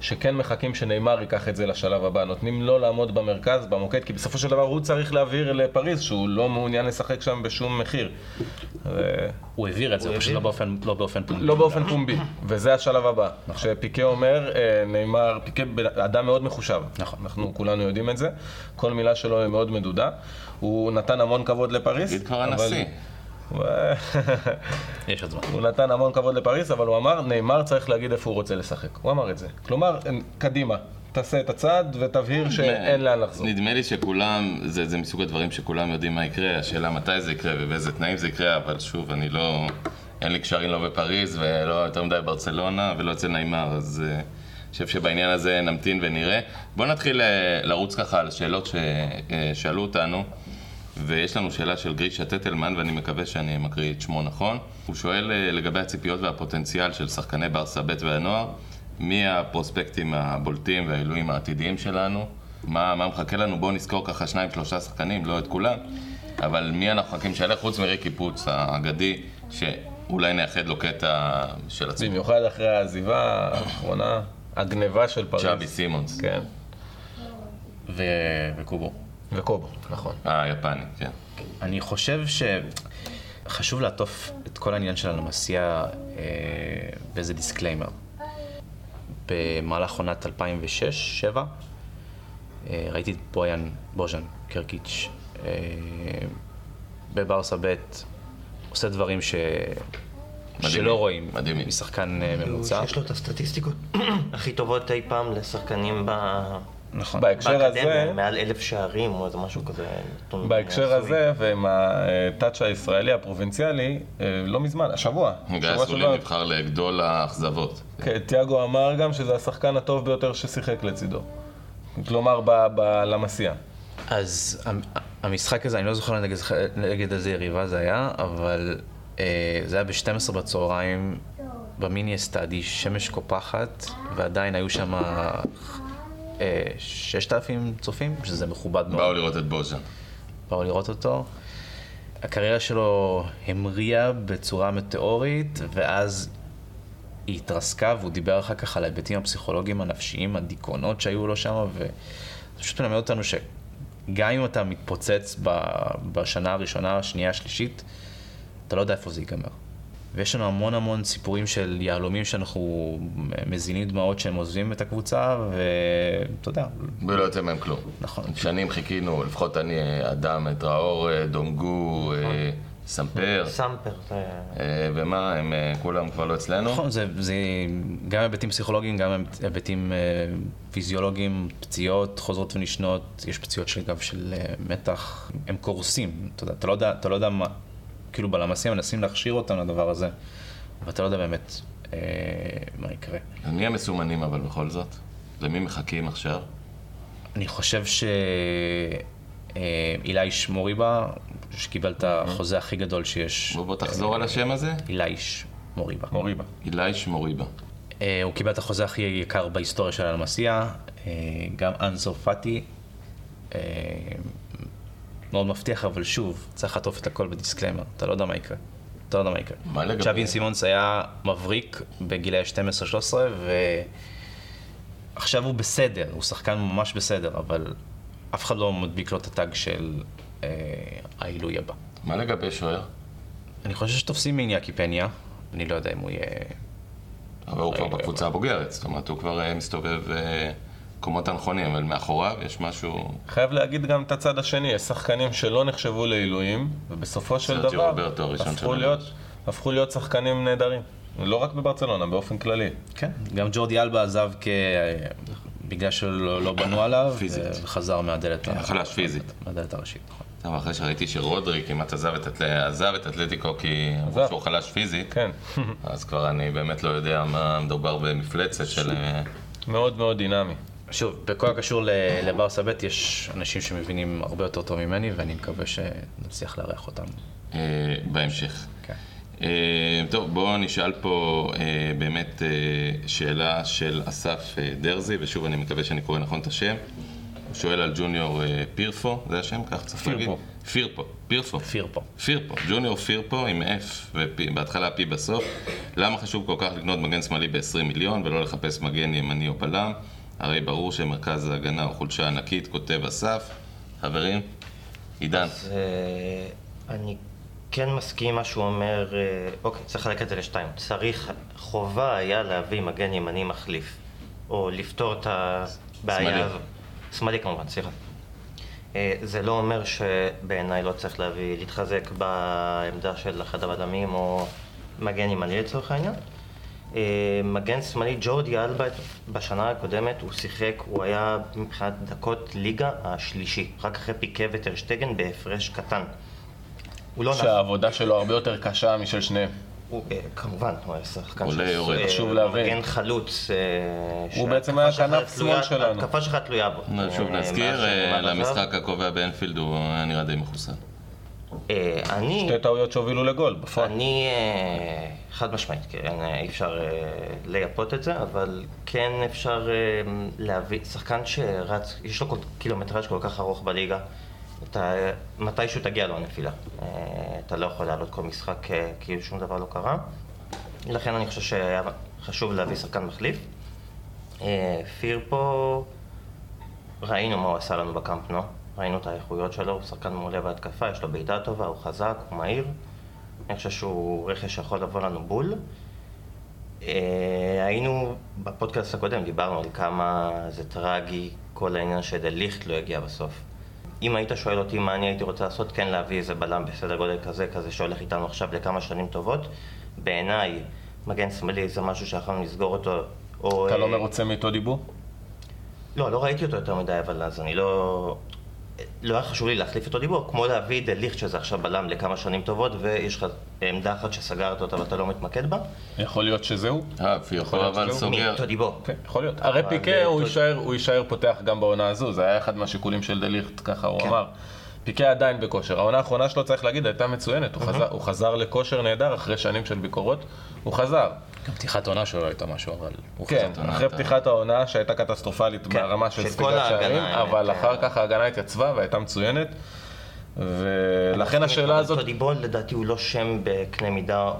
[0.00, 2.24] שכן מחכים שנאמר ייקח את זה לשלב הבא.
[2.24, 6.48] נותנים לו לעמוד במרכז, במוקד, כי בסופו של דבר הוא צריך להבהיר לפריז שהוא לא
[6.48, 8.10] מעוניין לשחק שם בשום מחיר.
[8.86, 10.40] ו- הוא העביר את זה, הוא פשוט לא?
[10.40, 11.44] באופן- לא באופן פומבי.
[11.46, 13.28] לא באופן פומבי, וזה השלב הבא.
[13.54, 15.62] כשפיקה אומר, אה, נאמר, פיקה
[15.96, 16.82] אדם מאוד מחושב.
[16.98, 17.18] נכון.
[17.22, 18.28] אנחנו כולנו יודעים את זה.
[18.76, 20.10] כל מילה שלו היא מאוד מדודה.
[20.60, 22.10] הוא נתן המון כבוד לפריז.
[22.14, 22.84] תגיד כבר אבל- הנשיא.
[25.08, 25.40] יש עוד זמן.
[25.52, 28.88] הוא נתן המון כבוד לפריז, אבל הוא אמר, נאמר צריך להגיד איפה הוא רוצה לשחק.
[29.02, 29.46] הוא אמר את זה.
[29.66, 29.98] כלומר,
[30.38, 30.76] קדימה,
[31.12, 33.46] תעשה את הצעד ותבהיר שאין לאן לחזור.
[33.46, 37.52] נדמה לי שכולם, זה, זה מסוג הדברים שכולם יודעים מה יקרה, השאלה מתי זה יקרה
[37.60, 39.66] ובאיזה תנאים זה יקרה, אבל שוב, אני לא,
[40.22, 44.22] אין לי קשרים לא בפריז ולא יותר מדי בברצלונה ולא אצל נעימר, אז אה, אני
[44.72, 46.40] חושב שבעניין הזה נמתין ונראה.
[46.76, 48.68] בואו נתחיל אה, לרוץ ככה על השאלות
[49.54, 50.24] ששאלו אותנו,
[51.04, 54.58] ויש לנו שאלה של גרישה טטלמן, ואני מקווה שאני מקריא את שמו נכון.
[54.86, 58.48] הוא שואל אה, לגבי הציפיות והפוטנציאל של שחקני ברסה ב' והנוער,
[58.98, 62.26] מי הפרוספקטים הבולטים והעילויים העתידיים שלנו,
[62.64, 65.78] מה, מה מחכה לנו, בואו נזכור ככה שניים שלושה שחקנים, לא את כולם,
[66.38, 72.08] אבל מי אנחנו מחכים שיעלה חוץ מריקי פוץ האגדי, שאולי נייחד לו קטע של עצמו.
[72.08, 74.20] במיוחד אחרי העזיבה האחרונה,
[74.56, 75.42] הגניבה של פריז.
[75.42, 76.40] צ'אבי סימונס, כן.
[77.88, 79.05] ו- וקובו.
[79.32, 80.14] וקובו, נכון.
[80.24, 81.10] היפני, כן.
[81.62, 82.20] אני חושב
[83.46, 85.84] שחשוב לעטוף את כל העניין של הלמסיה
[86.18, 86.24] אה,
[87.14, 87.88] באיזה disclaimer.
[89.28, 90.28] במהלך עונת 2006-2007
[92.70, 95.08] אה, ראיתי את בויאן, בוז'ן קרקיץ'
[95.44, 95.50] אה,
[97.14, 97.74] בברסה ב'
[98.70, 99.34] עושה דברים ש...
[100.58, 101.68] מדהימים, שלא רואים מדהימים.
[101.68, 102.82] משחקן אה, ממוצע.
[102.84, 103.74] יש לו את הסטטיסטיקות
[104.32, 106.10] הכי טובות אי פעם לשחקנים ב...
[106.96, 107.20] נכון.
[107.20, 109.86] בהקשר באקדמיה, הזה, מעל אלף שערים או איזה משהו כזה.
[110.48, 110.92] בהקשר.
[110.94, 115.32] הזה, ועם הטאצ' הישראלי הפרובינציאלי, אה, לא מזמן, השבוע.
[115.60, 117.82] גיא אסולין שעבר, נבחר לגדול האכזבות.
[118.02, 121.20] כן, תיאגו אמר גם שזה השחקן הטוב ביותר ששיחק לצידו.
[122.08, 123.52] כלומר, ב- בלמסייה.
[124.10, 124.80] אז המ-
[125.22, 126.36] המשחק הזה, אני לא זוכר נגד,
[126.76, 128.80] נגד איזה יריבה זה היה, אבל
[129.20, 129.24] אה,
[129.66, 131.18] זה היה ב-12 בצהריים
[131.78, 134.94] במיני אסטדי, שמש קופחת, ועדיין היו שם
[136.78, 139.00] 6,000 צופים, שזה מכובד מאוד.
[139.00, 139.78] באו לראות את בוז'ן.
[140.48, 141.24] באו לראות אותו.
[142.22, 146.30] הקריירה שלו המריאה בצורה מטאורית, ואז
[147.26, 151.88] היא התרסקה, והוא דיבר אחר כך על ההיבטים הפסיכולוגיים הנפשיים, הדיכאונות שהיו לו שם, זה
[152.58, 155.36] פשוט מלמד אותנו שגם אם אתה מתפוצץ
[156.12, 157.84] בשנה הראשונה, השנייה, השלישית,
[158.68, 159.48] אתה לא יודע איפה זה ייגמר.
[160.16, 162.98] ויש לנו המון המון סיפורים של יהלומים שאנחנו
[163.46, 166.66] מזינים דמעות שהם עוזבים את הקבוצה, ואתה יודע,
[167.06, 167.78] ולא יוצא מהם כלום.
[168.00, 168.24] נכון.
[168.34, 169.74] שנים חיכינו, לפחות אני,
[170.12, 172.50] אדם, את ראור, דונגו, אה,
[172.86, 173.90] סמפר, סמפר.
[174.10, 176.72] אה, ומה, הם אה, כולם כבר לא אצלנו?
[176.72, 177.34] נכון, זה, זה
[178.08, 179.92] גם היבטים פסיכולוגיים, גם היבטים
[180.70, 184.34] פיזיולוגיים, פציעות חוזרות ונשנות, יש פציעות של גב של
[184.68, 187.46] מתח, הם קורסים, אתה יודע, אתה לא יודע, אתה לא יודע מה,
[188.16, 190.08] כאילו בלמ"סים מנסים להכשיר אותם לדבר הזה,
[190.84, 191.60] ואתה לא יודע באמת
[191.92, 191.98] אה,
[192.78, 193.18] מה יקרה.
[193.52, 194.96] מי המסומנים אבל בכל זאת?
[195.40, 196.40] למי מחכים עכשיו?
[197.36, 197.82] אני חושב
[199.54, 201.06] שאילייש מוריבה,
[201.50, 204.72] שקיבל את החוזה הכי גדול שיש, בוא בוא תחזור על השם הזה.
[204.88, 205.44] אילייש
[205.76, 206.08] מוריבה.
[206.12, 206.44] מוריבה.
[206.64, 207.44] אילייש מוריבה.
[208.02, 210.68] אה, הוא קיבל את החוזה הכי יקר בהיסטוריה של למסיה,
[211.06, 211.12] אה,
[211.56, 212.64] גם אנסו פאטי.
[215.26, 218.36] אה, מאוד מבטיח, אבל שוב, צריך לעטוף את הכל ב disclaimer, אתה לא יודע מה
[218.36, 218.56] יקרה.
[219.08, 219.56] אתה לא יודע מה יקרה.
[219.64, 223.14] מה לגבי- צ'אבי סימונס היה מבריק בגילאי 12-13,
[225.16, 227.74] ועכשיו הוא בסדר, הוא שחקן ממש בסדר, אבל
[228.34, 230.02] אף אחד לא מדביק לו את ה tag של
[230.44, 230.48] אה,
[231.20, 231.74] העילוי הבא.
[232.04, 232.82] מה לגבי שוער?
[233.66, 235.08] אני חושב שתופסים מאיניאקי פניה,
[235.54, 236.20] אני לא יודע אם הוא יהיה...
[237.48, 240.02] אבל הוא כבר רגע, בקבוצה הבוגרת, זאת אומרת, הוא כבר אה, מסתובב
[241.06, 243.10] אה, במקומות הנכונים, אבל מאחוריו יש משהו...
[243.28, 247.92] חייב להגיד גם את הצד השני, יש שחקנים שלא נחשבו לעילויים, ובסופו של דבר
[248.40, 248.74] הפכו.
[248.74, 249.00] להיות,
[249.46, 250.82] הפכו להיות שחקנים נהדרים.
[251.18, 252.70] לא רק בברצלונה, באופן כללי.
[252.94, 254.48] כן, גם ג'ורדי אלבה עזב כ...
[255.68, 257.44] בגלל שלא לא בנו עליו, פיזית.
[257.62, 259.32] וחזר מהדלת, ה- חלש פיזית.
[259.46, 260.02] מהדלת הראשית.
[260.08, 260.26] נכון.
[260.42, 262.42] טוב, אחרי שראיתי שרודרי כמעט עזב את.
[262.42, 264.28] עזב את אתלטיקו כי אמרו.
[264.28, 265.30] שהוא חלש פיזית, כן.
[265.84, 268.90] אז כבר אני באמת לא יודע מה מדובר במפלצת של...
[268.90, 269.22] אה,
[269.68, 270.54] מאוד מאוד דינמי.
[270.96, 271.82] שוב, בכל הקשור
[272.22, 277.04] לברסה ב' יש אנשים שמבינים הרבה יותר טוב ממני, ואני מקווה שנצליח לארח אותם.
[277.54, 277.60] אה,
[278.04, 278.66] בהמשך.
[278.82, 278.94] כן.
[279.42, 282.42] אה, טוב, בואו נשאל פה אה, באמת
[283.06, 286.76] שאלה של אסף דרזי, ושוב אני מקווה שאני קורא נכון את השם.
[287.48, 288.42] הוא שואל על ג'וניור
[288.74, 289.60] פירפו, זה השם?
[289.70, 290.18] כך צריך פירפו.
[290.18, 290.44] להגיד?
[290.72, 291.04] פירפו.
[291.28, 291.60] פירפו.
[291.60, 292.00] כפיר פה.
[292.24, 295.44] פירפו, ג'וניור פירפו עם F ובהתחלה P בסוף.
[295.96, 299.92] למה חשוב כל כך לקנות מגן שמאלי ב-20 מיליון ולא לחפש מגן ימני או בלם?
[300.38, 303.50] הרי ברור שמרכז ההגנה הוא חולשה ענקית, כותב אסף.
[304.00, 304.40] חברים,
[305.20, 307.16] עידן, אז אה, אני
[307.70, 309.20] כן מסכים עם מה שהוא אומר, אה,
[309.64, 310.68] אוקיי, צריך לחלק את זה לשתיים.
[310.76, 313.96] צריך, חובה היה להביא מגן ימני מחליף,
[314.50, 316.44] או לפתור את הבעיה.
[316.44, 316.60] הזאת.
[317.12, 317.90] שמאלי כמובן, סליחה.
[318.96, 324.46] אה, זה לא אומר שבעיניי לא צריך להביא, להתחזק בעמדה של אחד הבלמים או
[324.98, 326.14] מגן ימני לצורך העניין.
[326.96, 327.02] אה,
[327.44, 328.84] מגן שמאלי, ג'ורדי אלבה
[329.32, 335.68] בשנה הקודמת הוא שיחק, הוא היה מבחינת דקות ליגה השלישי, רק אחרי פיקה וטרשטגן בהפרש
[335.68, 336.02] קטן.
[337.14, 337.36] הוא לא נח...
[337.42, 339.48] שהעבודה שלו הרבה יותר קשה משל שניהם.
[339.88, 341.98] הוא, אה, כמובן, הוא היה שחקן עולה, של- יורד.
[341.98, 342.66] אה, חשוב להבין.
[342.66, 343.50] מגן חלוץ.
[344.36, 345.84] הוא בעצם היה כנף שמאל שלנו.
[346.00, 346.82] ההתקפה שלך תלויה בו.
[347.16, 347.84] שוב נזכיר.
[348.22, 350.72] למשחק הקובע באנפילד הוא היה נראה די מחוסן.
[351.70, 352.46] אה, אני...
[352.48, 353.92] שתי טעויות שהובילו לגול, בפועל.
[353.92, 356.80] אני אה, חד משמעית, כן, אה, אי אפשר
[357.46, 359.68] לייפות את זה, אבל כן אפשר
[360.38, 362.26] להביא, שחקן שרץ, יש לו
[362.58, 363.98] קילומטראז' כל כך ארוך בליגה,
[364.70, 364.94] אתה,
[365.38, 366.50] מתישהו תגיע לו הנפילה.
[367.46, 368.66] אתה לא יכול לעלות כל משחק
[369.00, 369.98] כאילו שום דבר לא קרה.
[370.86, 371.82] לכן אני חושב שהיה
[372.22, 373.38] חשוב להביא שחקן מחליף.
[375.00, 375.84] פיר פה,
[377.02, 378.42] ראינו מה הוא עשה לנו בקאמפ נו,
[378.78, 382.38] ראינו את האיכויות שלו, הוא שחקן מעולה בהתקפה, יש לו בעיטה טובה, הוא חזק, הוא
[382.38, 382.64] מהיר.
[383.48, 385.54] אני חושב שהוא רכש שיכול לבוא לנו בול.
[386.82, 393.32] אה, היינו, בפודקאסט הקודם דיברנו על כמה זה טרגי כל העניין שדליכט לא הגיע בסוף.
[394.02, 397.18] אם היית שואל אותי מה אני הייתי רוצה לעשות, כן להביא איזה בלם בסדר גודל
[397.24, 399.48] כזה, כזה שהולך איתנו עכשיו לכמה שנים טובות.
[399.98, 400.62] בעיניי,
[401.06, 403.02] מגן שמאלי זה משהו שיכולנו לסגור אותו.
[403.44, 404.84] או, אתה לא אה, מרוצה מאיתו דיבור?
[405.96, 408.16] לא, לא ראיתי אותו יותר מדי, אבל אז אני לא...
[409.02, 412.16] לא היה חשוב לי להחליף אותו דיבור, כמו להביא את ליכט שזה עכשיו בלם לכמה
[412.16, 413.26] שנים טובות, ויש לך
[413.60, 415.58] עמדה אחת שסגרת אותה ואתה לא מתמקד בה.
[415.98, 416.84] יכול להיות שזהו?
[417.00, 417.92] אה, להיות אבל.
[417.92, 418.28] סוגר.
[418.28, 418.80] מאותו דיבור.
[418.84, 419.34] כן, יכול להיות.
[419.40, 420.22] הרי פיקה הוא.
[420.22, 424.00] יישאר- הוא יישאר פותח גם בעונה הזו, זה היה אחד מהשיקולים של דליכט, ככה הוא
[424.00, 424.08] כן.
[424.08, 424.24] אמר.
[424.84, 425.78] פיקה עדיין בכושר.
[425.78, 427.56] העונה האחרונה שלו, צריך להגיד, הייתה מצוינת.
[427.90, 430.24] הוא חזר לכושר נהדר אחרי שנים של ביקורות.
[430.64, 431.10] הוא חזר.
[431.48, 435.78] גם פתיחת עונה שלו הייתה משהו, אבל הוא כן, אחרי פתיחת העונה שהייתה קטסטרופלית כן,
[435.78, 437.50] ברמה של ספיגת שערים, אבל.
[437.50, 439.48] אחר כך ההגנה התייצבה והייתה מצוינת.
[440.36, 441.98] ולכן השאלה הזאת...
[441.98, 444.32] אותו דיבור לדעתי הוא לא שם בקנה מידה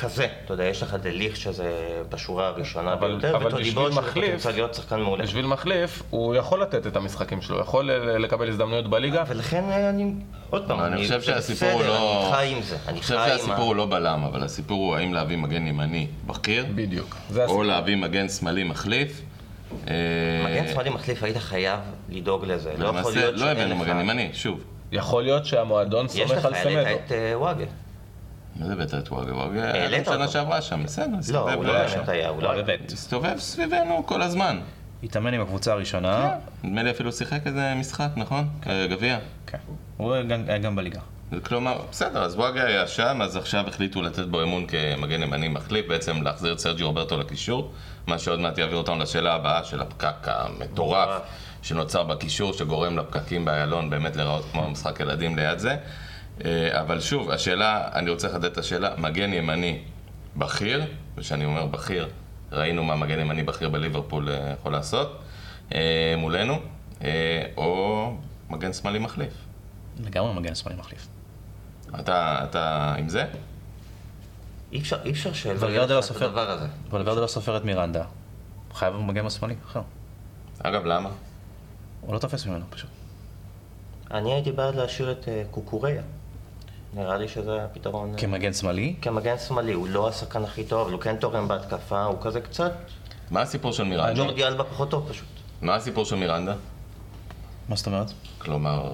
[0.00, 1.70] כזה, אתה יודע, יש לך דליך שזה
[2.08, 5.24] בשורה הראשונה אבל- ביותר, אבל וטודיבו בשביל שזה מחליף- פוטנציאל להיות שחקן מעולה.
[5.24, 9.24] בשביל מחליף, הוא יכול לתת את המשחקים שלו, יכול לקבל הזדמנויות בליגה.
[9.28, 10.12] ולכן אני,
[10.50, 12.22] עוד פעם, אני חושב זה שהסיפור הוא בסדר, לא...
[12.26, 13.54] אני חי עם זה, אני אני חושב שהסיפור.
[13.64, 17.16] הוא לא בלם, אבל הסיפור הוא האם להביא מגן ימני בכיר, בדיוק.
[17.48, 17.62] או.
[17.62, 19.22] להביא מגן שמאלי מחליף.
[19.88, 19.94] אה,
[20.44, 22.72] מגן שמאלי מחליף, היית חייב לדאוג לזה.
[22.78, 23.80] לא יכול להיות לא שאין הבאנו לך...
[23.80, 24.64] מגן ימני, שוב.
[24.92, 26.80] יכול להיות שהמועדון יש סומך לך, על סמדו.
[27.06, 27.64] את אה, וואגה.
[28.56, 29.34] מה זה את וואגה?
[29.34, 30.28] וואגה היה שנה.
[30.28, 31.72] שעברה שם, בסדר, לא, הוא לא.
[31.72, 32.62] באמת היה, הוא לא היה.
[32.62, 32.92] בבית.
[32.92, 34.60] הסתובב סביבנו כל הזמן.
[35.02, 36.30] התאמן עם הקבוצה הראשונה.
[36.64, 38.48] נדמה לי אפילו שיחק איזה משחק, נכון?
[38.66, 39.18] אה, גביע.
[39.46, 39.58] כן.
[39.96, 41.00] הוא היה גם- בליגה.
[41.44, 45.86] כלומר, בסדר, אז וואגה היה שם, אז עכשיו החליטו לתת בו אמון כמגן ימני מחליף,
[45.88, 47.72] בעצם להחזיר את סרג'י רוברטו לקישור,
[48.06, 51.22] מה שעוד מעט יעביר אותנו לשאלה הבאה של הפקק המטורף מטורף.
[51.62, 55.76] שנוצר בקישור, שגורם לפקקים באיילון באמת להיראות כמו משחק ילדים ליד זה.
[56.44, 59.82] אה, אבל שוב, השאלה, אני רוצה לחדד את השאלה, מגן ימני
[60.36, 60.84] בכיר,
[61.16, 62.08] וכשאני אומר בכיר,
[62.52, 65.20] ראינו מה מגן ימני בכיר בליברפול אה, יכול לעשות,
[65.74, 66.58] אה, מולנו,
[67.56, 68.12] או
[68.50, 69.32] מגן שמאלי מחליף.
[70.04, 71.08] לגמרי מגן שמאלי מחליף.
[72.00, 73.26] אתה, אתה עם זה?
[74.72, 76.26] אי אפשר, אי אפשר ולוורדה לא לך את סופר.
[76.26, 76.66] הדבר הזה.
[76.90, 78.04] ולוורדה לא סופר את מירנדה.
[78.74, 79.80] חייב מגן שמאלי אחר.
[80.58, 81.10] אגב, למה?
[82.00, 82.90] הוא לא תופס ממנו פשוט.
[84.10, 86.02] אני הייתי בעד להשאיר את קוקוריה.
[86.94, 88.10] נראה לי שזה הפתרון.
[88.12, 92.18] אה, כמגן שמאלי, כמגן שמאלי, הוא לא השחקן הכי טוב, הוא כן תורם בהתקפה, הוא
[92.22, 92.72] כזה קצת...
[93.30, 94.14] מה הסיפור של מירנדה?
[94.24, 95.26] ג'ורדי אלבה פחות טוב פשוט.
[95.62, 96.54] מה הסיפור של מירנדה?
[97.68, 98.10] מה זאת אומרת?
[98.38, 98.90] כלומר,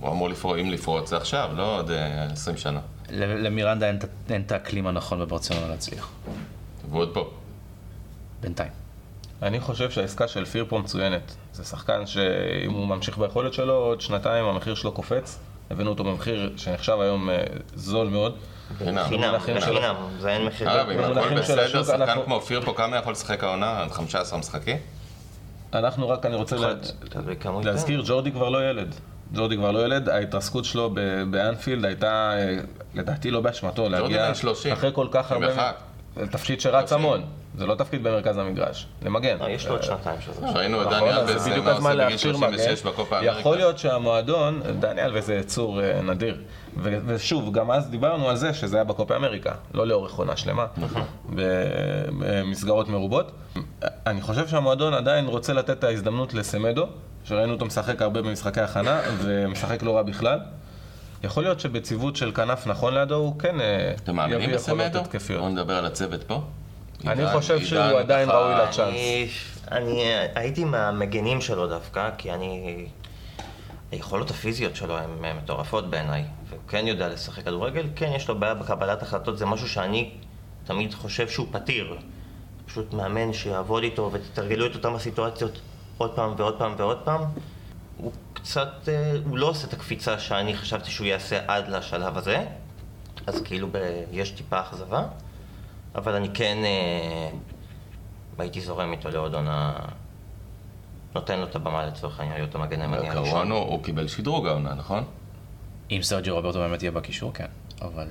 [0.00, 2.80] הוא אמור לפרוץ, אם לפרוץ זה עכשיו, לא עוד אה, 20 שנה.
[3.10, 6.10] ל- למירנדה אין את- אין את האקלים הנכון בברצלונה להצליח.
[6.90, 7.30] והוא עוד פה.
[8.40, 8.70] בינתיים.
[9.42, 11.34] אני חושב שהעסקה של פיר פה מצוינת.
[11.52, 15.38] זה שחקן שאם הוא ממשיך ביכולת שלו, עוד שנתיים המחיר שלו קופץ.
[15.70, 17.36] הבאנו אותו במחיר שנחשב היום אה,
[17.74, 18.36] זול מאוד.
[18.78, 19.38] חינם.
[19.40, 20.72] חינם, זה אין מחיר.
[20.72, 23.82] אגב, אם הכל בסדר, שחקן אנחנו- כמו אופיר פה, כמה יכול לשחק העונה?
[23.82, 24.76] עד 15 משחקים?
[25.74, 26.56] אנחנו רק, אני רוצה.
[27.64, 28.94] להזכיר, ג'ורדי כבר לא ילד.
[29.34, 30.94] ג'ורדי כבר לא ילד, ההתרסקות שלו
[31.30, 32.56] באנפילד הייתה, אה,
[32.94, 34.72] לדעתי לא באשמתו, להגיע בן 30.
[34.72, 35.46] אחרי כל כך הרבה...
[35.46, 35.74] 31.
[36.16, 36.92] זה תפקיד שרץ.
[36.92, 37.22] המון,
[37.58, 39.36] זה לא תפקיד במרכז המגרש, למגן.
[39.40, 40.46] לא, יש לו עוד שנתיים שזה.
[40.46, 42.92] ראינו את נכון, זה וזה בדיוק מה הזמן עושה בגיל להכשיר 36 מגן.
[42.92, 43.50] יכול אמריקה.
[43.50, 46.36] להיות שהמועדון, דניאל וזה יצור אה, נדיר.
[46.76, 50.66] ו- ושוב, גם אז דיברנו על זה שזה היה בקופה אמריקה, לא לאורך עונה שלמה,
[50.76, 51.02] נכון.
[52.18, 53.32] במסגרות מרובות.
[54.06, 56.86] אני חושב שהמועדון עדיין רוצה לתת את ההזדמנות לסמדו,
[57.24, 60.38] שראינו אותו משחק הרבה במשחקי הכנה, ומשחק לא רע בכלל.
[61.24, 64.98] יכול להיות שבציוות של כנף נכון לידו, הוא כן אה, אתם מאמינים יביא יכולות בסמדו?
[64.98, 65.40] התקפיות.
[65.40, 66.42] בואו נדבר על הצוות פה.
[67.06, 69.30] אני חושב שהוא עדיין ראוי לצ'אנס.
[69.70, 70.02] אני,
[70.34, 72.86] הייתי מהמגנים שלו דווקא, כי אני...
[73.92, 78.54] היכולות הפיזיות שלו הן מטורפות בעיניי, והוא כן יודע לשחק כדורגל, כן יש לו בעיה
[78.54, 80.10] בקבלת החלטות, זה משהו שאני
[80.64, 81.96] תמיד חושב שהוא פתיר.
[82.66, 85.60] פשוט מאמן שיעבוד איתו ותתרגלו את אותם הסיטואציות
[85.98, 87.20] עוד פעם ועוד פעם ועוד פעם.
[87.96, 92.44] הוא קצת, אה, הוא לא עושה את הקפיצה שאני חשבתי שהוא יעשה עד לשלב הזה,
[93.26, 95.04] אז כאילו ב, יש טיפה אכזבה,
[95.94, 97.28] אבל אני כן אה,
[98.38, 99.72] הייתי זורם איתו לעוד עונה,
[101.14, 103.50] נותן לו את הבמה לצורך העניין להיות המגן הימני הראשון.
[103.50, 105.04] הוא הוא קיבל שדרוג העונה, נכון?
[105.90, 107.46] אם סרג'י רוברטו באמת יהיה בקישור, כן.
[107.82, 108.08] אבל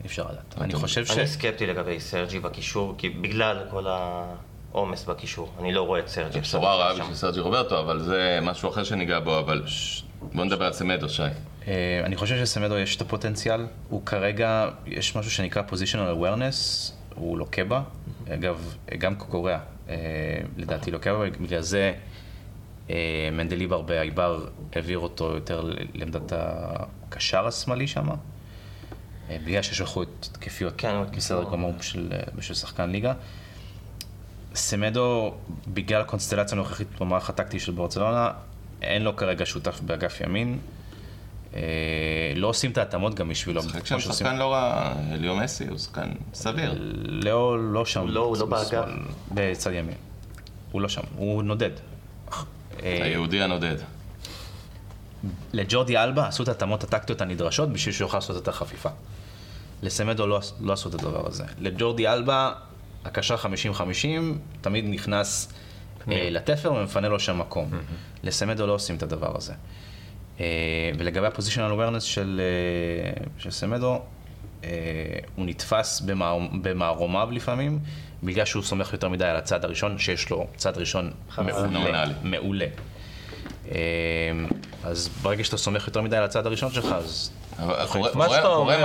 [0.00, 0.54] אי אפשר לדעת.
[0.60, 1.10] אני חושב ש...
[1.10, 6.32] אני סקפטי לגבי סרג'י בקישור, כי בגלל כל העומס בקישור, אני לא רואה את סרג'י.
[6.32, 6.94] זו בשורה רעה.
[6.94, 9.62] בשביל סרג'י רוברטו, אבל זה משהו אחר שניגע בו, אבל
[10.32, 11.22] בואו נדבר על סמדו, שי.
[11.68, 17.38] אה, אני חושב שסמדו יש את הפוטנציאל, הוא כרגע, יש משהו שנקרא positional awareness, הוא
[17.38, 17.82] לוקה בה,
[18.34, 19.58] אגב, גם קוקוריאה,
[19.88, 19.94] אה,
[20.56, 21.92] לדעתי לוקה בה, בגלל זה
[22.90, 28.08] אה, מנדליבר באייבר העביר אותו יותר לעמדת הקשר השמאלי שם,
[29.44, 31.52] בגלל שיש לו התקפיות כן, בסדר התקפי.
[31.52, 33.12] גמור בשביל, בשביל שחקן ליגה.
[34.54, 35.34] סמדו,
[35.68, 38.30] בגלל הקונסטלציה הנוכחית במערך הטקטי של ברצלונה,
[38.82, 40.58] אין לו כרגע שותף באגף ימין.
[41.54, 41.60] אה,
[42.36, 43.62] לא עושים את ההתאמות גם בשבילו.
[43.62, 46.74] שחק כמו שם שעושים- שחקן לא רע, אליו מסי הוא שחקן סביר.
[47.04, 48.06] לא, לא שם.
[48.08, 48.84] לא- הוא לא באגף.
[49.32, 49.94] בצד ימין.
[50.72, 51.70] הוא לא שם, הוא נודד.
[52.82, 53.76] אה, היהודי הנודד.
[55.52, 58.88] לג'ורדי אלבה עשו את ההתאמות הטקטיות הנדרשות בשביל שהוא יוכל לעשות את החפיפה.
[59.82, 61.44] לסמדו לא, לא עשו את הדבר הזה.
[61.60, 62.52] לג'ורדי אלבה,
[63.04, 65.52] הקשר 50-50, תמיד נכנס
[66.06, 67.70] לתפר ומפנה לו שם מקום.
[68.22, 69.52] לסמדו לא עושים את הדבר הזה.
[70.40, 70.46] אה,
[70.98, 74.00] ולגבי ה-positional awareness של, אה, של סמדו,
[74.64, 74.70] אה,
[75.36, 77.78] הוא נתפס במער, במערומיו לפעמים,
[78.22, 81.10] בגלל שהוא סומך יותר מדי על הצד הראשון, שיש לו צד ראשון
[81.72, 82.04] מעולה.
[82.22, 82.66] מעולה.
[83.70, 83.76] אה,
[84.84, 87.30] אז ברגע שאתה סומך יותר מדי על הצד הראשון שלך, אז...
[87.88, 88.10] קורה-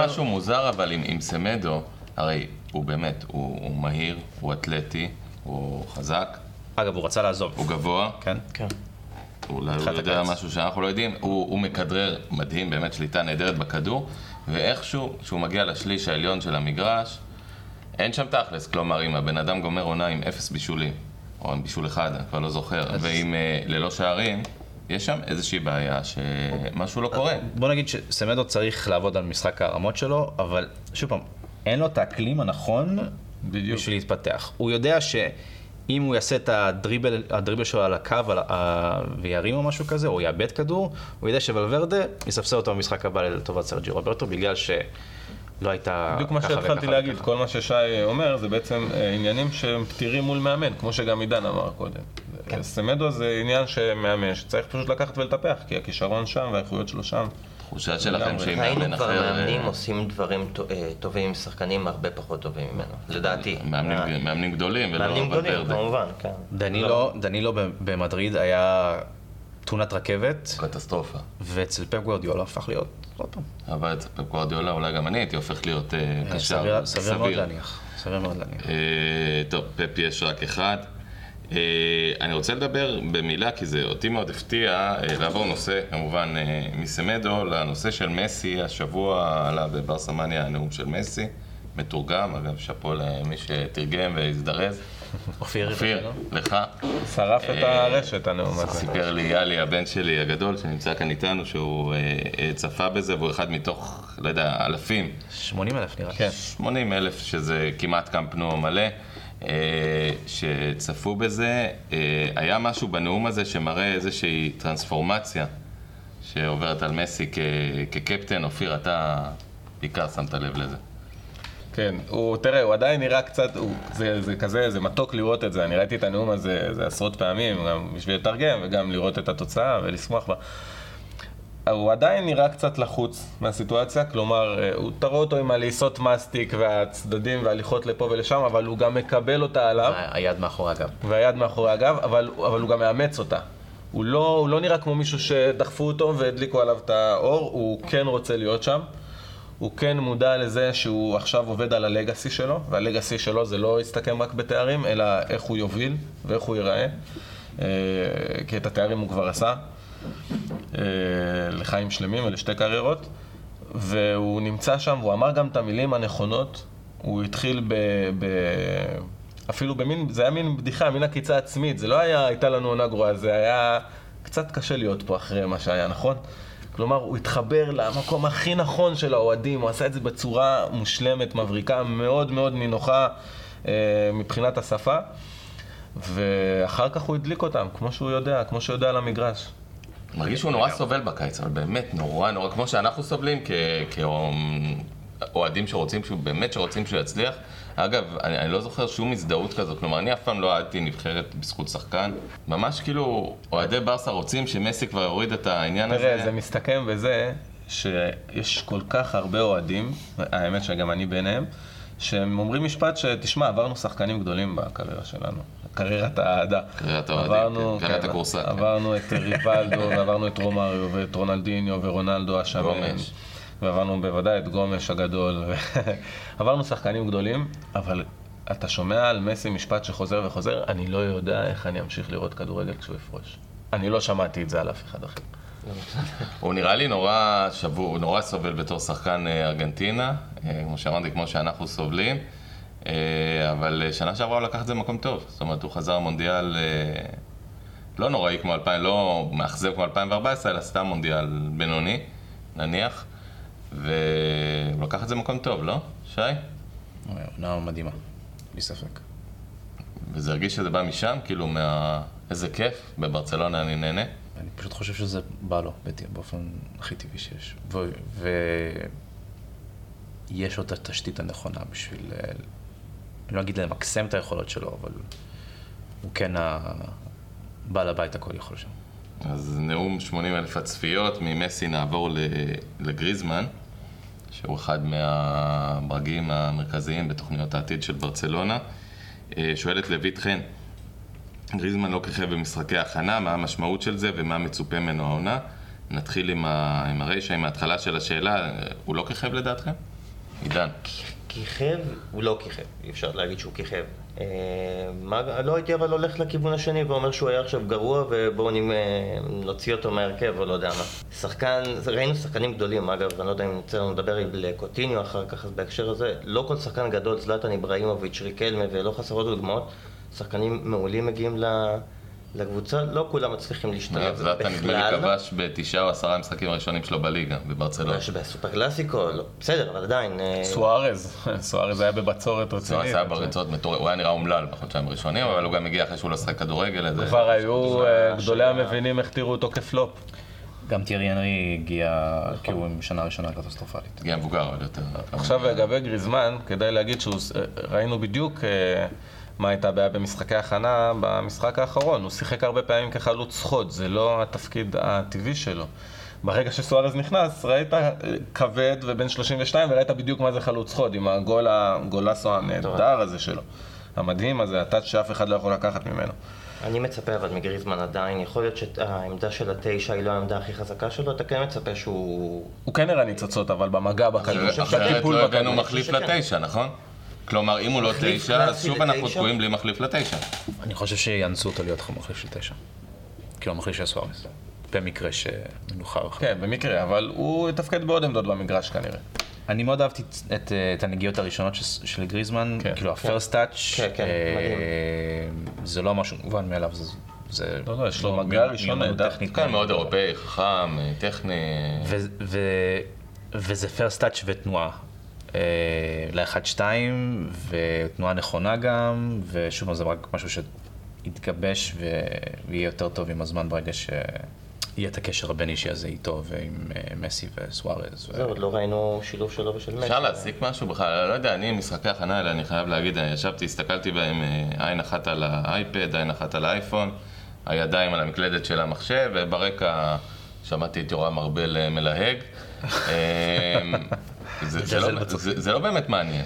[0.06, 1.82] משהו מוזר אבל עם עם סמדו,
[2.18, 5.10] הרי הוא באמת, הוא, הוא מהיר, הוא אתלטי,
[5.44, 6.38] הוא חזק,
[6.80, 7.54] אגב, הוא רצה לעזוב.
[7.56, 8.38] הוא גבוה, כן?
[8.54, 8.68] כן.
[9.50, 10.24] אולי הוא התחלת יודע.
[10.24, 14.10] משהו שאנחנו לא יודעים, הוא, הוא מכדרר מדהים, באמת שליטה נהדרת בכדור,
[14.48, 17.18] ואיכשהו, כשהוא מגיע לשליש העליון של המגרש,
[18.00, 20.94] אין שם תכלס, כלומר, אם הבן אדם גומר עונה עם אפס בישולים,
[21.42, 24.44] או עם בישול אחד, אני כבר לא זוכר, ועם אה, ללא שערים,
[24.90, 27.34] יש שם איזושהי בעיה שמשהו לא קורה.
[27.56, 31.20] בוא נגיד שסמדו צריך לעבוד על משחק הרמות שלו, אבל שוב פעם,
[31.66, 33.00] אין לו את האקלים הנכון
[33.44, 33.80] בדיוק.
[33.80, 34.52] בשביל להתפתח.
[34.58, 35.02] הוא יודע
[35.88, 40.08] שאם הוא יעשה את הדריבל, הדריבל שלו על הקו על, ה- וירים או משהו כזה,
[40.08, 44.80] או יאבד כדור, הוא יודע שוולברדה יספסל אותו במשחק הבא לטובת סרג'י רוברטו, בגלל שלא
[45.62, 47.24] הייתה בדיוק מה שהתחלתי להגיד, וככה.
[47.26, 47.74] כל מה ששי
[48.04, 52.02] אומר זה בעצם אה, עניינים שהם פתירים מול מאמן, כמו שגם עידן אמר קודם.
[52.46, 52.64] כן.
[52.64, 57.28] סמדו זה עניין שמאמן, שצריך פשוט לקחת ולטפח, כי הכישרון שם והאיכויות שלו שם.
[57.70, 58.40] תחושה שלכם.
[58.40, 59.22] שאם מאמן כבר אחר...
[59.34, 63.58] מאמנים אה, עושים דברים אה, טובים עם שחקנים הרבה פחות טובים ממנו, לדעתי.
[63.64, 65.66] מאמנים, אה, מאמנים גדולים, ולא מאמנים גדולים.
[65.68, 66.30] כמובן, כן.
[66.54, 68.96] דנילו, דנילו במדריד היה
[69.66, 71.18] תאונת רכבת, קטסטרופה.
[71.42, 72.88] ואצל פפ גוורדיולה הפך להיות,
[73.18, 76.00] עוד פעם, אבל אצל פפ גוורדיולה אולי גם אני הייתי הופך להיות אה,
[76.34, 77.80] קשר סביר- סביר מאוד להניח.
[77.98, 78.66] סביר מאוד להניח.
[78.70, 78.74] אה,
[79.50, 80.78] טוב, פפ יש רק אחד.
[81.52, 81.58] אה,
[82.22, 87.46] אני רוצה לדבר במילה, כי זה אותי מאוד הפתיע, אה, לעבור נושא, כמובן, אה, מסמדו
[87.46, 88.62] לנושא של מסי.
[88.62, 91.28] השבוע עלה בברסמניה הנאום של מסי,
[91.76, 94.82] מתורגם, אגב, שאפו למי שתרגם והזדרז.
[95.42, 96.12] אופיר, אופיר, יתקנו?
[96.32, 96.56] לך.
[97.16, 98.68] שרף את הרשת הנאום הזה.
[98.68, 101.94] סיפר לי יאלי, הבן שלי הגדול, שנמצא כאן איתנו, שהוא
[102.56, 106.12] צפה בזה, והוא אחד מתוך, לא יודע, אלפים 80 אלף נראה.
[106.12, 106.18] לי.
[106.18, 106.30] כן.
[106.32, 108.90] 80 אלף, שזה כמעט קמפנו מלא, אה,
[110.28, 111.68] שצפו בזה.
[111.94, 115.46] אה, היה משהו בנאום הזה שמראה איזושהי טרנספורמציה
[116.22, 117.32] שעוברת על מסי
[117.92, 118.44] כקפטן.
[118.44, 119.24] אופיר, אתה
[119.82, 120.76] בעיקר שמת לב לזה.
[121.74, 125.54] כן, הוא, תראה, הוא עדיין נראה קצת, הוא, זה, זה כזה, זה מתוק לראות את
[125.54, 129.30] זה, אני ראיתי את הנאום הזה זה עשרות פעמים, גם בשביל לתרגם וגם לראות את
[129.30, 130.36] התוצאה ולשמוח בה.
[131.72, 137.46] הוא עדיין נראה קצת לחוץ מהסיטואציה, כלומר, אה, הוא תראה אותו עם הלעיסות מסטיק והצדדים
[137.46, 140.90] והליכות לפה ולשם, אבל הוא גם מקבל אותה עליו, היד מאחורי הגב.
[141.04, 143.40] והיד מאחורי הגב, אבל, אבל הוא גם מאמץ אותה.
[143.92, 148.08] הוא לא, הוא לא נראה כמו מישהו שדחפו אותו והדליקו עליו את האור, הוא כן
[148.08, 148.80] רוצה להיות שם.
[149.60, 154.22] הוא כן מודע לזה שהוא עכשיו עובד על הלגאסי שלו, והלגאסי שלו זה לא יסתכם
[154.22, 155.96] רק בתארים, אלא איך הוא יוביל
[156.26, 156.88] ואיך הוא ייראה.
[157.62, 157.68] אה,
[158.48, 159.54] כי את התארים הוא כבר עשה,
[161.52, 163.08] לחיים שלמים ולשתי קריירות.
[163.76, 166.66] והוא נמצא שם, והוא אמר גם את המילים הנכונות.
[167.02, 167.74] הוא התחיל ב...
[168.20, 168.26] ב...
[169.50, 171.80] אפילו במין, זה היה מין בדיחה, מין עקיצה עצמית.
[171.80, 173.80] זה לא היה, הייתה לנו עונה גרועה, זה היה
[174.24, 176.16] קצת קשה להיות פה אחרי מה שהיה, נכון?
[176.72, 181.84] כלומר, הוא התחבר למקום הכי נכון של האוהדים, הוא עשה את זה בצורה מושלמת, מבריקה,
[181.84, 183.08] מאוד מאוד נינוחה
[183.68, 183.74] אה,
[184.14, 184.98] מבחינת השפה.
[185.96, 189.48] ואחר כך הוא הדליק אותם, כמו שהוא יודע, כמו שהוא יודע על המגרש.
[190.16, 193.96] מרגיש שהוא נורא סובל בקיץ, אבל באמת נורא נורא, כמו שאנחנו סובלים כ-
[195.34, 197.36] כאוהדים שרוצים, באמת שרוצים שהוא יצליח.
[197.76, 201.36] אגב, אני, אני לא זוכר שום הזדהות כזו, כלומר, אני אף פעם לא אהדתי נבחרת
[201.36, 202.12] בזכות שחקן.
[202.48, 206.04] ממש כאילו, אוהדי ברסה רוצים שמסי כבר יוריד את העניין הזה.
[206.04, 207.34] תראה, זה מסתכם בזה
[207.68, 211.46] שיש כל כך הרבה אוהדים, האמת שגם אני ביניהם,
[212.00, 215.38] שהם אומרים משפט שתשמע, עברנו שחקנים גדולים בקריירה שלנו,
[215.78, 216.62] קריירת האהדה.
[216.76, 218.50] קריירת האוהדים, כן, קריירת הכורסה, כן.
[218.50, 222.96] עברנו את ריבלדו, ועברנו את רומריו, ואת רונלדיניו, ורונלדו השמן.
[223.62, 225.44] ועברנו בוודאי את גומש הגדול.
[226.40, 228.04] עברנו שחקנים גדולים, אבל
[228.52, 232.74] אתה שומע על מסי משפט שחוזר וחוזר, אני לא יודע איך אני אמשיך לראות כדורגל
[232.74, 233.38] כשהוא יפרוש.
[233.74, 235.22] אני לא שמעתי את זה על אף אחד אחר.
[236.40, 240.16] הוא נראה לי נורא שבור, נורא סובל בתור שחקן אה, ארגנטינה,
[240.46, 242.18] אה, כמו שאמרתי, כמו שאנחנו סובלים,
[243.52, 245.26] אבל אה, שנה שעברה הוא לקח את זה במקום טוב.
[245.28, 247.10] זאת אומרת, הוא חזר מונדיאל אה,
[247.98, 252.00] לא נוראי כמו 2000, לא מאכזב כמו 2014, אלא סתם מונדיאל בינוני,
[252.56, 253.06] נניח,
[253.72, 255.82] והוא לקח את זה במקום טוב, לא?
[256.06, 256.22] שי?
[257.36, 257.92] עונה מדהימה,
[258.54, 259.00] בלי ספק.
[260.12, 262.02] וזה הרגיש שזה בא משם, כאילו מה...
[262.30, 264.02] איזה כיף, בברצלונה אני נהנה.
[264.38, 265.74] אני פשוט חושב שזה בא לו
[266.14, 267.56] באופן הכי טבעי שיש.
[270.32, 272.32] ויש לו את התשתית הנכונה בשביל, אה,
[273.28, 274.92] אני לא אגיד למקסם את היכולות שלו, אבל
[276.02, 278.68] הוא כן הבעל הבית הכל יכול שם.
[279.22, 282.10] אז נאום 80 אלף הצפיות, ממסי נעבור
[282.80, 283.46] לגריזמן,
[284.32, 288.58] שהוא אחד מהברגים המרכזיים בתוכניות העתיד של ברצלונה.
[289.38, 290.40] אה, שואלת לויט חן,
[291.56, 295.40] גריזמן לא כיכב במשחקי הכנה, מה המשמעות של זה ומה מצופה ממנו העונה?
[295.90, 296.86] נתחיל עם, ה...
[296.90, 299.72] עם הרשע, עם ההתחלה של השאלה, אה, הוא לא כיכב לדעתכם?
[300.44, 300.68] עידן.
[301.30, 301.78] כיכב,
[302.12, 303.84] הוא לא כיכב, אי אפשר להגיד שהוא כיכב.
[304.20, 304.26] אה,
[305.02, 308.54] מה, לא הייתי אבל הולך לכיוון השני ואומר שהוא היה עכשיו גרוע ובואו אה,
[309.30, 310.84] נוציא אותו מהרכב או לא יודע מה.
[311.12, 315.26] שחקן, ראינו שחקנים גדולים אגב, אני לא יודע אם יצא לנו לדבר עם קוטיניו אחר
[315.26, 319.72] כך, אז בהקשר הזה, לא כל שחקן גדול, זלאטן איבראימוביץ', ריקלמה ולא חסרות דוגמאות,
[320.18, 321.78] שחקנים מעולים מגיעים ל-
[322.38, 324.98] לקבוצה, לא כולם מצליחים להשתלב זלאטן נדמה לי.
[324.98, 327.92] כבש בתשעה או עשרה המשחקים הראשונים שלו בליגה, בברצלונה.
[327.92, 330.20] אולי שבסופר קלאסיקו, לא, בסדר, אבל עדיין.
[330.20, 332.86] אה, סוארז, סוארז היה בבצורת זה רצינית.
[332.86, 336.12] עשה בריצות מטורף, הוא היה נראה אומלל בחודשיים הראשונים, אבל הוא גם הגיע אחרי שהוא
[336.12, 337.06] לא שחק כדורגל.
[337.08, 339.90] כבר היו אה, גדולי המבינים איך תראו אותו כפלופ.
[340.70, 344.02] גם טיירי הנרי הגיע כאילו עם שנה ראשונה קטסטרופלית.
[344.02, 344.82] הגיע מבוגר עוד יותר.
[345.12, 348.88] עכשיו לגבי גריזמן, כדאי להגיד שראינו בדיוק אה,
[349.40, 352.02] מה הייתה הבעיה במשחקי הכנה במשחק האחרון.
[352.02, 355.66] הוא שיחק הרבה פעמים כחלוץ חוד, זה לא התפקיד הטבעי שלו.
[356.24, 357.92] ברגע שסוארז נכנס, ראית אה,
[358.34, 363.42] כבד ובן 32 וראית בדיוק מה זה חלוץ חוד, עם הגול הגולסו הנהדר הזה שלו.
[363.96, 366.14] המדהים הזה, הטאץ' שאף אחד לא יכול לקחת ממנו.
[366.64, 370.92] אני מצפה אבל מגריזמן עדיין, יכול להיות שהעמדה של התשע היא לא העמדה הכי חזקה
[370.92, 372.52] שלו, אתה כן מצפה שהוא...
[372.64, 375.54] הוא כן הראה ניצוצות, אבל במגע בכדור, אחרת בטיפול לא הבאנו.
[375.54, 375.90] מחליף.
[375.90, 376.70] לתשע, נכון?
[377.28, 379.10] כלומר, אם הוא לא מחליף תשע, אז שוב אנחנו?
[379.10, 380.18] תקועים בלי מחליף לתשע.
[380.64, 382.54] אני חושב שיאנסו אותו להיות מחליף של תשע.
[383.40, 384.26] כאילו המחליף של סוארס.
[384.74, 386.10] במקרה שמנוחר.
[386.10, 388.98] כן, במקרה, אבל הוא יתפקד בעוד עמדות במגרש כנראה.
[389.50, 392.76] אני מאוד אהבתי את, את, את הנגיעות הראשונות של, של גריזמן, כן.
[392.76, 394.08] כאילו הפרסט טאץ', כן, כן,
[394.38, 395.46] מדהים.
[395.66, 396.84] זה לא משהו מובן מאליו, זה,
[397.30, 399.10] זה לא, לא, יש לו מגע ראשון נהדר.
[399.10, 399.36] טכנית.
[399.36, 401.34] כאן מאוד אירופאי, חכם, טכני.
[401.86, 402.40] ו, ו,
[403.34, 404.70] וזה פרסט טאץ' ותנועה.
[405.36, 405.42] אה,
[406.14, 406.62] ל-1-2,
[407.50, 411.76] ותנועה נכונה גם, ושוב, זה רק משהו שיתגבש
[412.48, 417.28] ויהיה יותר טוב עם הזמן ברגע שיהיה את הקשר הבין-אישי הזה איתו ועם אה, מסי
[417.38, 418.10] וסוארז.
[418.12, 419.84] זהו, עוד לא ראינו שילוב שלו ושל מסי.
[419.84, 421.08] אפשר להסיק משהו בכלל?
[421.08, 424.80] לא יודע, אני משחקי הכנה האלה, אני חייב להגיד, אני ישבתי, הסתכלתי בהם אה, עין
[424.80, 426.92] אחת על האייפד, עין אחת על האייפון,
[427.46, 429.98] הידיים על המקלדת של המחשב, וברקע
[430.44, 432.18] שמעתי את יורם ארבל אה, מלהג.
[434.44, 436.26] אה, זה- זה לא- זה- לא באמת מעניין.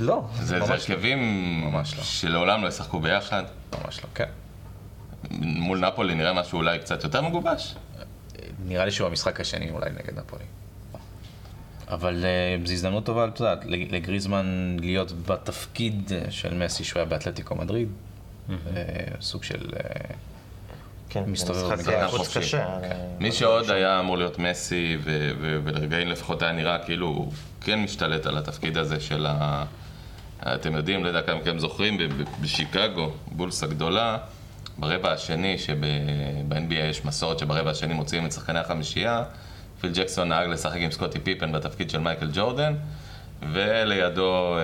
[0.00, 1.18] לא, זה זה הרכבים
[1.64, 2.02] ממש לא.
[2.02, 3.42] שלעולם לא ישחקו ביחד.
[3.84, 4.28] ממש לא, כן.
[5.40, 7.74] מול נפולי נראה משהו אולי קצת יותר מגובש.
[8.66, 10.44] נראה לי שהוא המשחק השני אולי נגד נפולי.
[11.88, 17.06] אבל uh, זו הזדמנות טובה, את יודעת, לגריזמן להיות בתפקיד אה, של מסי שהוא היה
[17.06, 17.88] באתלטיקו מדריד.
[18.50, 18.54] אה,
[19.20, 19.68] סוג של...
[21.16, 22.38] אה, כן, מסתובב משחק במגרש חוץ חופשי.
[22.40, 22.66] קשה.
[23.18, 24.98] מי אבל- שעוד היה אמור להיות מסי,
[25.64, 29.64] ולרגעים לפחות היה נראה כאילו הוא כן משתלט על התפקיד הזה של ה...
[30.42, 31.98] אתם יודעים, לא יודע כמה מכם זוכרים,
[32.40, 34.18] בשיקגו, בולס הגדולה,
[34.78, 39.22] ברבע השני, שב-NBA יש מסורת שברבע השני מוציאים את שחקני החמישייה,
[39.80, 42.74] פיל ג'קסון נהג לשחק עם סקוטי פיפן בתפקיד של מייקל ג'ורדן,
[43.52, 44.62] ולידו אה,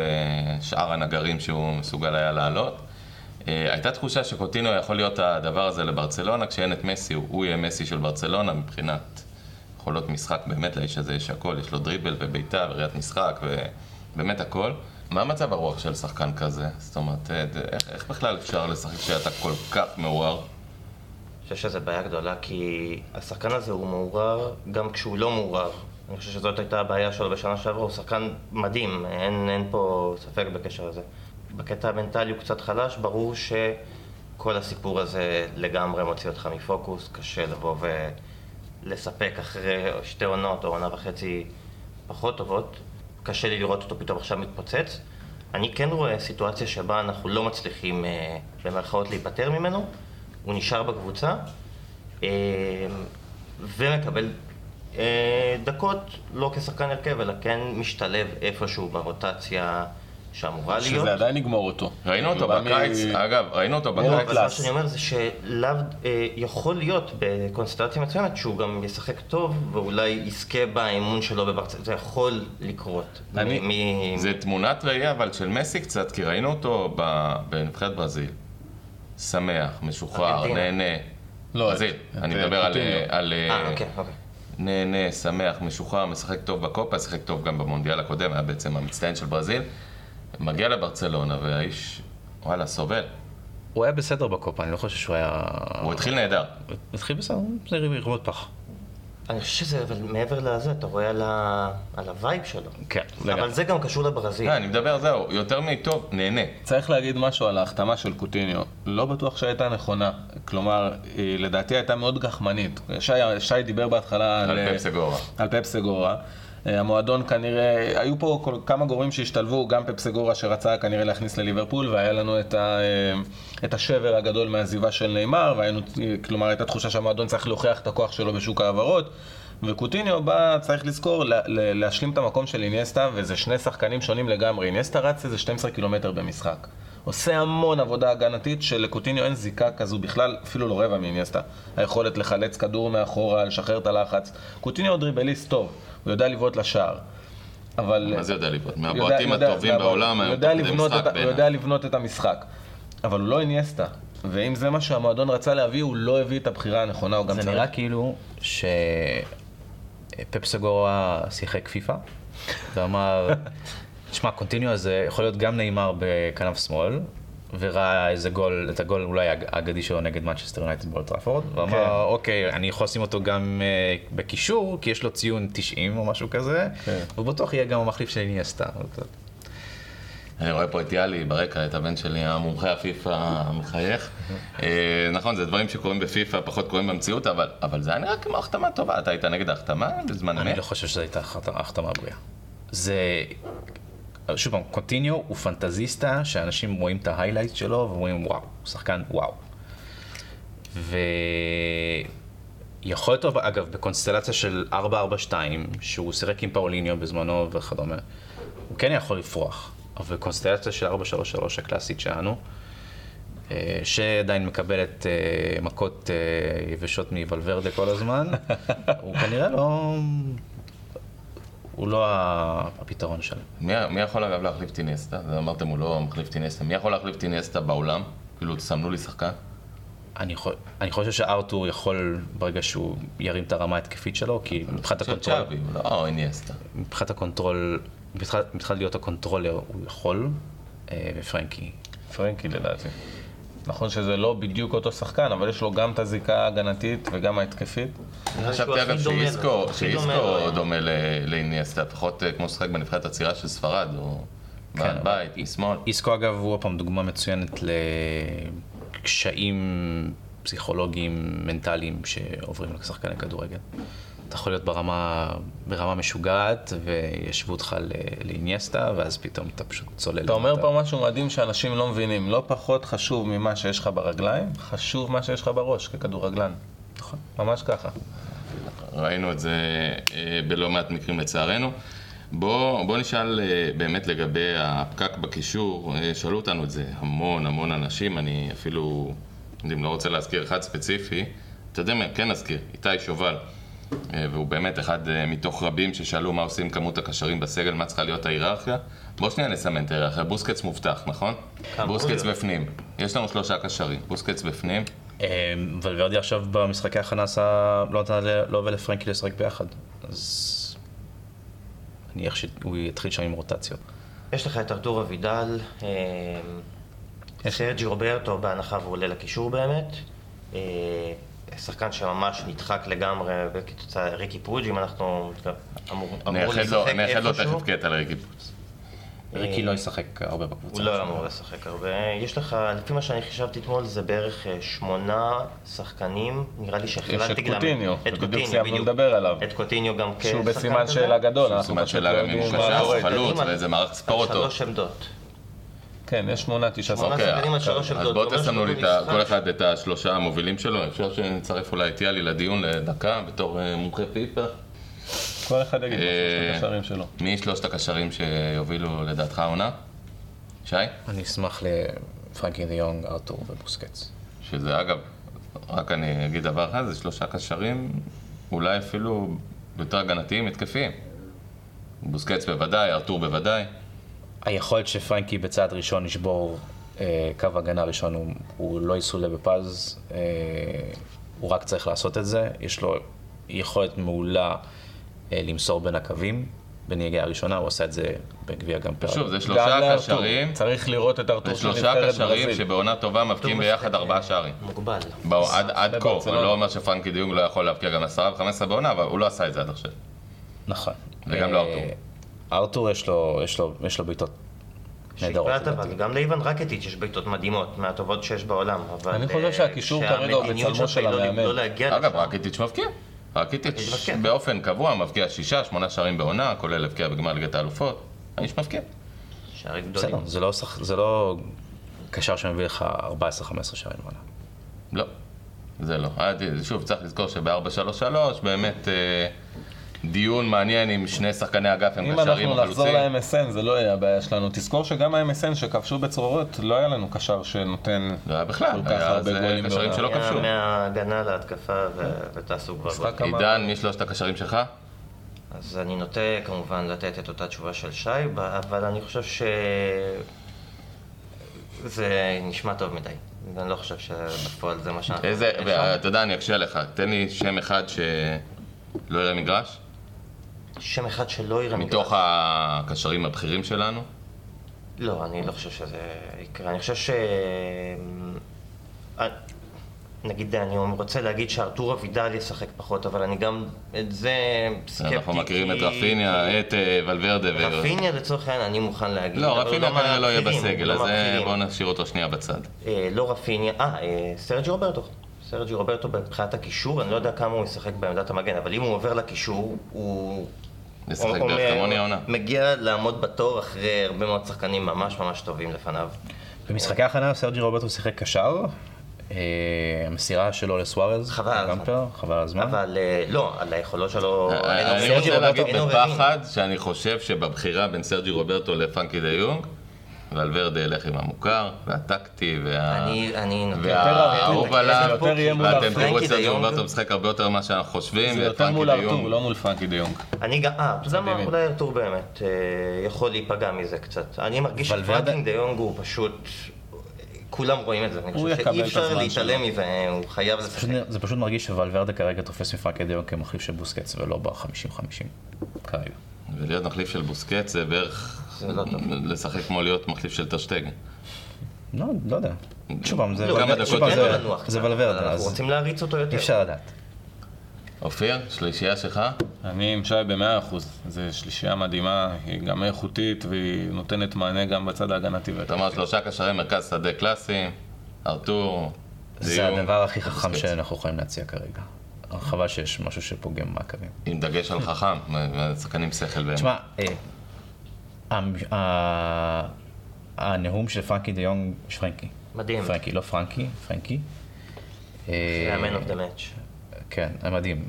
[0.61, 2.81] שאר הנגרים שהוא מסוגל היה לעלות.
[3.49, 7.86] אה, הייתה תחושה שקוטינו יכול להיות הדבר הזה לברצלונה, כשאין את מסי, הוא, יהיה מסי
[7.86, 9.22] של ברצלונה מבחינת
[9.78, 13.41] יכולות משחק, באמת לאיש הזה יש הכל, יש לו דריבל ובעיטה וראיית משחק
[14.14, 14.72] ובאמת הכל.
[15.11, 16.68] מה מצב הרוח של שחקן כזה?
[16.78, 20.34] זאת אומרת, אה, איך, איך בכלל אפשר לשחק כשאתה כל כך מעורר?
[20.36, 25.70] אני חושב שזו בעיה גדולה, כי השחקן הזה הוא מעורר גם כשהוא לא מעורר.
[26.09, 30.47] אני חושב שזאת הייתה הבעיה שלו בשנה שעברה, הוא שחקן מדהים, אין, אין פה ספק
[30.53, 31.01] בקשר לזה.
[31.61, 37.77] בקטע המנטלי הוא קצת חלש, ברור שכל הסיפור הזה לגמרי מוציא אותך מפוקוס, קשה לבוא
[38.83, 41.45] ולספק אחרי שתי עונות או עונה וחצי
[42.07, 42.77] פחות טובות.
[43.23, 45.01] קשה לי לראות אותו פתאום עכשיו מתפוצץ.
[45.55, 49.87] אני כן רואה סיטואציה שבה אנחנו לא מצליחים אה, במרכאות להיפטר ממנו,
[50.45, 51.37] הוא נשאר בקבוצה
[52.23, 52.29] אה,
[53.61, 54.29] ומקבל
[54.99, 59.87] אה, דקות לא כשחקן הרכב, אלא כן משתלב איפשהו ברוטציה
[60.33, 61.03] שאמורה להיות.
[61.03, 61.91] שזה עדיין יגמור אותו.
[62.07, 64.11] ראינו אותו בא מ- בקיץ, אגב, ראינו אותו בקיץ.
[64.12, 65.68] אבל מה שאני אומר זה שלאו,
[66.05, 71.93] אה, יכול להיות בקונסטלציה מסוימת שהוא גם ישחק טוב ואולי יזכה באמון שלו בברצלונה, זה
[71.93, 73.20] יכול לקרות.
[73.37, 73.61] אני-
[74.14, 78.31] מ- זה תמונת ראייה אבל של מסי קצת, כי ראינו אותו ב- בנבחרת ברזיל.
[79.18, 80.70] שמח, משוחרר, ארגנטינה.
[80.70, 80.99] נהנה.
[81.55, 82.72] לא, ברזיל, את- אני את מדבר על...
[82.72, 82.99] קוטיניו.
[83.09, 84.12] על אה, אוקיי, אוקיי.
[84.59, 89.26] נהנה, שמח, משוחרר, משחק טוב בקופה, שיחק טוב גם במונדיאל הקודם, היה בעצם המצטיין של
[89.26, 89.62] ברזיל.
[90.41, 92.03] מגיע לברצלונה והאיש,
[92.43, 93.03] וואלה, סובל.
[93.74, 95.43] הוא היה בסדר בקופה, אני לא חושב שהוא היה...
[95.83, 96.45] הוא התחיל נהדר.
[96.68, 97.39] הוא התחיל בסדר,
[97.70, 98.49] זה ירבות פח.
[99.31, 101.70] אני חושב שזה, אבל מעבר לזה, אתה רואה על, ה...
[101.97, 102.70] על ה vibe שלו.
[102.89, 103.51] כן, אבל לגמרי.
[103.51, 104.49] זה גם קשור לברזיל.
[104.49, 106.41] אה, אני מדבר, זהו, יותר מטוב, נהנה.
[106.62, 108.62] צריך להגיד משהו על ההחתמה של קוטיניו.
[108.87, 110.11] לא בטוח שהייתה נכונה.
[110.45, 112.81] כלומר, היא לדעתי הייתה מאוד גחמנית.
[113.01, 114.59] שי, שי דיבר בהתחלה על...
[114.59, 115.16] על פפ סגורה.
[115.39, 116.14] על פפ סגורה.
[116.14, 116.20] אה,
[116.65, 121.89] המועדון כנראה, היו פה כל, כמה גורמים שהשתלבו, גם פפ סגורה שרצה כנראה להכניס לליברפול,
[121.89, 123.21] והיה לנו את, ה, אה,
[123.65, 125.81] את השבר הגדול מהעזיבה של נאמר, והיינו,
[126.25, 129.11] כלומר הייתה תחושה שהמועדון צריך להוכיח את הכוח שלו בשוק ההעברות.
[129.63, 134.67] וקוטיניו בא, צריך לזכור, לה, להשלים את המקום של איניאסטה, וזה שני שחקנים שונים לגמרי.
[134.67, 136.67] איניאסטה רץ איזה 12 קילומטר במשחק.
[137.05, 141.41] עושה המון עבודה הגנתית שלקוטיניו אין זיקה כזו בכלל, אפילו לא רבע מאיניאסטה.
[141.77, 144.33] היכולת לחלץ כדור מאחורה, לשחרר את הלחץ.
[144.61, 145.73] קוטיניו דריבליסט טוב,
[146.05, 146.99] הוא יודע לבעוט לשער.
[147.79, 148.13] אבל...
[148.17, 148.77] מה זה יודע לבעוט?
[148.77, 152.45] מהבועטים הטובים בעולם, הוא יודע, לבנות את, הוא יודע לבנות את המשחק.
[153.05, 153.87] אבל הוא לא איניאסטה.
[154.25, 157.43] ואם זה מה שהמועדון רצה להביא, הוא לא הביא את הבחירה הנכונה, הוא גם זה
[157.43, 157.55] צריך...
[157.55, 158.15] נראה כאילו
[160.16, 161.95] שפפ סגורה שיחק פיפא,
[162.75, 163.33] ואמר,
[164.11, 167.01] תשמע, קוטיניו הזה יכול להיות גם נאמר בכנף שמאל,
[167.59, 171.91] וראה איזה גול, את הגול אולי האגדי שלו נגד מנצ'סטר יונייטד באולד טראפורד, ואמר, כן.
[171.91, 176.31] אוקיי, אני יכול לשים אותו גם אה, בקישור, כי יש לו ציון 90 או משהו
[176.31, 176.99] כזה, כן.
[177.15, 178.65] הוא בטוח יהיה גם המחליף של איניאסטה.
[180.41, 184.11] אני רואה פה את יאלי ברקע, את הבן שלי, המומחה הפיפא המחייך.
[184.63, 184.69] אה,
[185.13, 188.71] נכון, זה דברים שקורים בפיפא, פחות קורים במציאות, אבל, אבל זה היה נראה כמו החתמה
[188.71, 188.99] טובה.
[188.99, 190.59] אתה היית נגד ההחתמה בזמן אני אמת?
[190.59, 192.17] לא חושב שזו הייתה החת- החתמה בריאה.
[192.71, 192.95] זה...
[194.37, 199.33] שוב פעם, קונטיניו הוא פנטזיסטה שאנשים רואים את ההיילייט שלו ואומרים וואו, הוא שחקן וואו.
[202.85, 205.33] ויכול להיות, אגב, בקונסטלציה של 4-4-2,
[205.81, 207.97] שהוא שיחק עם פאוליניו בזמנו וכדומה,
[208.68, 209.72] הוא כן יכול לפרוח.
[209.97, 210.93] אבל בקונסטלציה של 4-3-3
[211.59, 212.37] הקלאסית שלנו,
[213.51, 218.26] אה, שעדיין מקבלת אה, מכות אה, יבשות מוולוורדה כל הזמן,
[219.03, 219.97] הוא כנראה לא...
[221.81, 222.05] הוא לא
[222.81, 223.43] הפתרון שלהם.
[223.61, 224.70] מי, מי יכול אגב להחליף?
[225.11, 226.64] זה אמרתם הוא לא מחליף את איניאסטה.
[226.64, 228.03] מי יכול להחליף את איניאסטה בעולם?
[228.39, 229.31] כאילו, תסמנו לי שחקן.
[230.20, 230.51] אני, חו-
[230.81, 235.37] אני חושב שארתור יכול, ברגע שהוא ירים את הרמה ההתקפית שלו, כי מבחינת ה control,
[235.37, 236.55] צ'אבי, לא איניאסטה.
[236.74, 237.81] מבחינת ה control,
[238.14, 240.28] מבחינת מבחינת להיות ה controller הוא יכול,
[240.93, 241.70] אה, ופרנקי.
[242.16, 242.89] פרנקי לדעתי.
[243.71, 247.89] נכון שזה לא בדיוק אותו שחקן, אבל יש לו גם את הזיקה ההגנתית וגם ההתקפית.
[248.49, 248.99] חשבתי אגב
[249.73, 250.77] שאיסקו דומה
[251.27, 254.25] לאיניאסטה, לפחות אה, כמו שחק בנבחרת הצעירה של ספרד, או
[254.75, 255.79] כן, בעל בית, משמאל.
[255.87, 257.61] איסקו אגב הוא עוד פעם דוגמה מצוינת
[259.03, 259.61] לקשיים
[260.43, 263.59] פסיכולוגיים, מנטליים שעוברים לשחקני כדורגל.
[264.31, 265.31] אתה יכול להיות ברמה,
[265.66, 267.93] ברמה משוגעת וישבו אותך ל-
[268.28, 270.24] לאיניאסטה ואז פתאום אתה פשוט צולל.
[270.24, 270.62] אתה אומר למטה.
[270.62, 272.31] פה משהו מדהים שאנשים לא מבינים.
[272.31, 276.53] לא פחות חשוב ממה שיש לך ברגליים, חשוב מה שיש לך בראש ככדורגלן.
[276.99, 277.18] נכון.
[277.39, 277.89] ממש ככה.
[278.93, 279.51] ראינו את זה
[280.14, 281.72] אה, בלא מעט מקרים לצערנו.
[282.33, 287.72] בוא, בוא נשאל אה, באמת לגבי הפקק בקישור, אה, שאלו אותנו את זה המון המון
[287.72, 289.14] אנשים, אני אפילו,
[289.64, 291.24] אם לא רוצה להזכיר אחד ספציפי,
[291.72, 293.37] אתה יודע מה, כן נזכיר, איתי שובל,
[294.12, 298.26] והוא באמת אחד אה, מתוך רבים ששאלו מה עושים כמות הקשרים בסגל, מה צריכה להיות
[298.26, 298.76] ההיררכיה.
[299.18, 301.34] בוא שנייה נסמן את ההיררכיה, בוסקץ מובטח, נכון?
[301.78, 302.36] אמור בוסקץ להיות.
[302.36, 302.66] בפנים,
[302.99, 304.84] יש לנו שלושה קשרים, בוסקץ בפנים,
[305.20, 309.66] אה, ולוורדי עכשיו במשחקי הכנה עשה, לא נתן לו ולפרנקי לשחק ביחד.
[310.09, 310.76] אז
[312.16, 313.80] אני איך שהוא יתחיל שם עם רוטציות.
[314.32, 319.97] יש לך את ארתור אבידל, אה, סרג'י רוברטו בהנחה והוא עולה לקישור באמת.
[321.59, 325.33] שחקן שממש נדחק לגמרי וכתוצאה ריקי פרוג' אם אנחנו
[325.93, 327.61] אמור אמור נייחד לו- לשחק נייחד לו איפשהו.
[327.61, 328.53] תכף קטע לריקי פוץ.
[329.35, 330.83] ריקי לא ישחק הרבה בקבוצה.
[330.83, 331.89] הוא לא אמור לשחק הרבה.
[332.21, 335.33] יש לך, לפי מה שאני חישבתי אתמול, זה בערך אה, שמונה
[335.77, 336.45] שחקנים.
[336.59, 337.55] נראה לי שחילקתי את גם...
[337.55, 338.89] קוטיניו, את בדיוק קוטיניו, סיימנו בדיוק.
[338.89, 339.37] לדבר עליו.
[339.45, 340.51] את קוטיניו גם כשחקן שהוא כזה.
[340.59, 343.01] בסימן שאלה גדול, אנחנו סימן פשוט שאלה לא גם אם יודעים הוא מה קשר, קורה.
[343.01, 344.41] חלוץ, קדימה, ואיזה מערך ספור על אותו.
[344.43, 345.07] שלוש עמדות.
[348.37, 352.01] תסמנו לי את שבמשחק- ה- כל אחד את השלושה המובילים שלו, אפשר שנצרף אולי את
[352.01, 354.45] יאלי לדיון לדקה בתור אה, מומחה פיפ"א.
[355.49, 356.11] כל אחד יגיד מה אה,
[356.53, 357.07] שיש לקשרים שלו.
[357.21, 359.71] מי שלושת הקשרים שיובילו לדעתך העונה?
[360.65, 360.77] שי?
[361.09, 361.63] אני אשמח
[362.33, 364.11] לפרנקי דה יונג, ארתור ובוסקץ.
[364.51, 364.99] שזה אגב,
[365.71, 367.93] רק אני אגיד דבר אחד, זה שלושה קשרים
[368.53, 369.37] אולי אפילו
[369.79, 370.91] יותר הגנתיים, התקפיים.
[372.03, 373.65] בוסקץ בוודאי, ארתור בוודאי.
[374.45, 376.59] היכולת שפרנקי בצעד ראשון ישבור
[377.01, 378.26] אה, קו הגנה ראשון, הוא,
[378.57, 380.18] הוא לא יסולא בפז, אה,
[381.41, 382.49] הוא רק צריך לעשות את זה.
[382.61, 382.95] יש לו
[383.49, 384.57] יכולת מעולה
[385.32, 386.47] אה, למסור בין הקווים,
[386.88, 388.05] בנהיגה הראשונה, הוא עשה את זה
[388.47, 389.14] בגביע גם פרק.
[389.14, 389.97] שוב, זה שלושה.
[389.97, 392.64] קשרים, צריך לראות את ארתור זה של שלושה נבחרת קשרים ברזיל.
[392.64, 394.55] שבעונה טובה מבקיעים ביחד משחק, ארבעה אה, שערים.
[394.62, 394.99] מוגבל.
[395.24, 396.43] בואו, עד, עד כה, אני בברצלונה.
[396.43, 399.49] לא אומר שפרנקי דיונג לא יכול להבקיע גם 10 ו-15 בעונה, אבל הוא לא עשה
[399.49, 399.91] את זה עד עכשיו.
[400.68, 400.93] נכון.
[401.26, 401.82] וגם אה, לארתור.
[402.53, 404.31] ארתור יש לו, יש לו, יש לו בעיטות
[405.23, 405.53] נהדרות.
[405.99, 408.81] גם לאיוון רקטיץ' יש בעיטות מדהימות, מהטובות שיש בעולם.
[408.95, 411.43] אבל, אני חושב אה, שהקישור כרגע הוא בצלמו של לא- המאמן.
[411.43, 411.63] לא
[411.97, 412.17] אגב, לשם.
[412.17, 412.85] רקיטיץ' מבקיע.
[413.37, 414.17] מבקיע.
[414.23, 418.03] באופן קבוע מבקיע שישה, שמונה שערים בעונה, כולל הבקיע בגמר ליגת האלופות.
[418.37, 418.81] האיש מבקיע.
[419.55, 420.09] שערים גדולים.
[420.11, 421.37] בסדר, זה לא זה לא
[422.11, 422.85] קשר שמביא לך
[423.43, 424.19] 14-15 שערים בעונה.
[424.93, 425.05] לא,
[425.81, 426.09] זה לא.
[426.63, 428.03] שוב, צריך לזכור שב-4-3-3
[428.43, 429.27] באמת אה,
[430.05, 433.45] דיון מעניין עם שני שחקני אגף הם אם קשרים אנחנו נחזור חלוצים.
[433.47, 434.49] ל-MSN זה לא יהיה הבעיה שלנו.
[434.53, 439.01] תזכור שגם ה-MSN שכבשו בצרורות, לא היה לנו קשר שנותן לא היה בכלל, כל כך
[439.03, 439.97] הרבה זה גולים קשרים בעונה.
[439.97, 440.41] שלא היה כבשו.
[440.41, 443.11] מההגנה להתקפה ו- וטסו כבר.
[443.25, 444.57] עידן, מי שלושת הקשרים שלך?
[445.59, 449.43] אז אני נוטה כמובן לתת את אותה תשובה של שי, אבל אני חושב ש...
[451.85, 453.11] זה נשמע טוב מדי.
[453.55, 455.29] ואני לא חושב שבפועל זה מה שאנחנו...
[455.29, 455.51] איזה.
[455.95, 456.79] אתה יודע, אני אקשה לך.
[456.95, 459.79] תן לי שם אחד שלא יראה מגרש,
[460.79, 462.12] שם אחד שלא יראה מתוך מגרש.
[462.12, 464.03] הקשרים הבכירים שלנו.
[464.99, 465.99] לא, אני לא חושב שזה
[466.41, 466.71] יקרה.
[466.71, 467.11] אני חושב ש...
[469.21, 469.29] אה,
[470.25, 473.64] נגיד, אני רוצה להגיד שארתור אבידל ישחק פחות, אבל אני גם
[474.01, 474.35] את זה
[474.89, 475.16] סקפטי.
[475.16, 477.49] אנחנו מכירים את רפיניה, את אה, ולוורדה.
[477.55, 479.41] ו- רפיניה לצורך העניין אני מוכן להגיד.
[479.41, 481.41] לא, הוא רפיניה כנראה לא יהיה בסגל, הוא אז לא אה.
[481.45, 482.61] בואו נשאיר אותו שנייה בצד.
[483.12, 485.05] לא רפיניה, אה, סרג'י רוברטו.
[485.51, 488.95] סרג'י רוברטו מבחינת הקישור, אני לא יודע כמה הוא ישחק בעמדת המגן, אבל אם הוא
[488.95, 490.47] עובר לקישור, הוא...
[491.09, 492.19] בערך מ- כמוני העונה.
[492.29, 496.09] מגיע לעמוד בתור אחרי הרבה מאוד שחקנים ממש ממש טובים לפניו.
[496.69, 498.65] במשחקי ההכנה סרג'י רוברטו שיחק קשר,
[499.31, 499.37] אה,
[500.07, 501.67] המסירה שלו לסוארז, חבל
[502.17, 502.63] חבל על הזמן.
[502.63, 504.51] אבל אה, לא, על היכולות שלו...
[504.53, 505.17] אין אני.
[505.17, 505.77] רוצה להגיד.
[505.77, 509.67] בפחד שאני חושב שבבחירה בין סרג'י רוברטו לפרנקי דה יונג,
[510.33, 513.05] וולוורדה ילך עם המוכר, והטקטי, וה...
[513.05, 513.81] אני, אני נותן...
[513.83, 516.47] והאהוב יותר עליו, זה יותר יהיה מול ואתם תראו את יונג.
[516.49, 519.28] רוברטו משחק הרבה יותר ממה שאנחנו חושבים, זה יותר מול ארתור.
[519.28, 520.14] לא מול פרנקי דה יונג.
[520.43, 521.45] אני גם, אה, יודע מה.
[521.45, 522.49] אולי ארתור באמת אה,
[523.07, 524.39] יכול להיפגע מזה קצת.
[524.39, 526.49] אני מרגיש שפרנקי דה יונג הוא פשוט...
[527.51, 530.89] כולם רואים את זה, אני חושב שאי אפשר להתעלם מזה, הוא חייב לשחק.
[531.09, 535.24] זה פשוט מרגיש שוולוורדה כרגע תופס מפרנקי דה יונג כמחליף של בוסקץ ולא ב-50-50
[535.85, 536.11] כרגע.
[536.59, 539.03] ולהיות מחליף של בוסקט זה בערך זה לא טוב.
[539.25, 540.91] לשחק כמו להיות מחליף של טרשטגן.
[541.95, 542.53] לא, לא יודע.
[543.05, 543.55] שוב פעם, זה לא.
[544.83, 546.33] ולברדה, אנחנו אז רוצים להריץ אותו יותר.
[546.33, 546.91] אי אפשר לדעת.
[548.03, 549.21] אופיר, שלישייה שלך?
[549.65, 550.93] אני עם שי במאה אחוז.
[551.09, 555.53] זו שלישייה מדהימה, היא גם איכותית והיא נותנת מענה גם בצד ההגנתי.
[555.63, 557.71] אתה אומר שלושה קשרי מרכז שדה קלאסיים,
[558.27, 558.93] ארתור,
[559.41, 560.55] זה הדבר הכי חכם.
[560.55, 561.83] שאנחנו יכולים להציע כרגע.
[562.41, 564.09] חבל שיש משהו שפוגם במעקבים.
[564.27, 565.19] עם דגש על חכם,
[565.81, 566.57] שחקנים שכל באמת.
[566.57, 567.05] תשמע, אה,
[570.39, 572.28] הנאום של פרנקי דה יונג, פרנקי.
[572.55, 572.85] מדהים.
[572.85, 574.18] פרנקי, לא פרנקי, פרנקי.
[575.26, 576.43] זה אה, ה-man of the match.
[577.11, 577.89] כן, זה מדהים.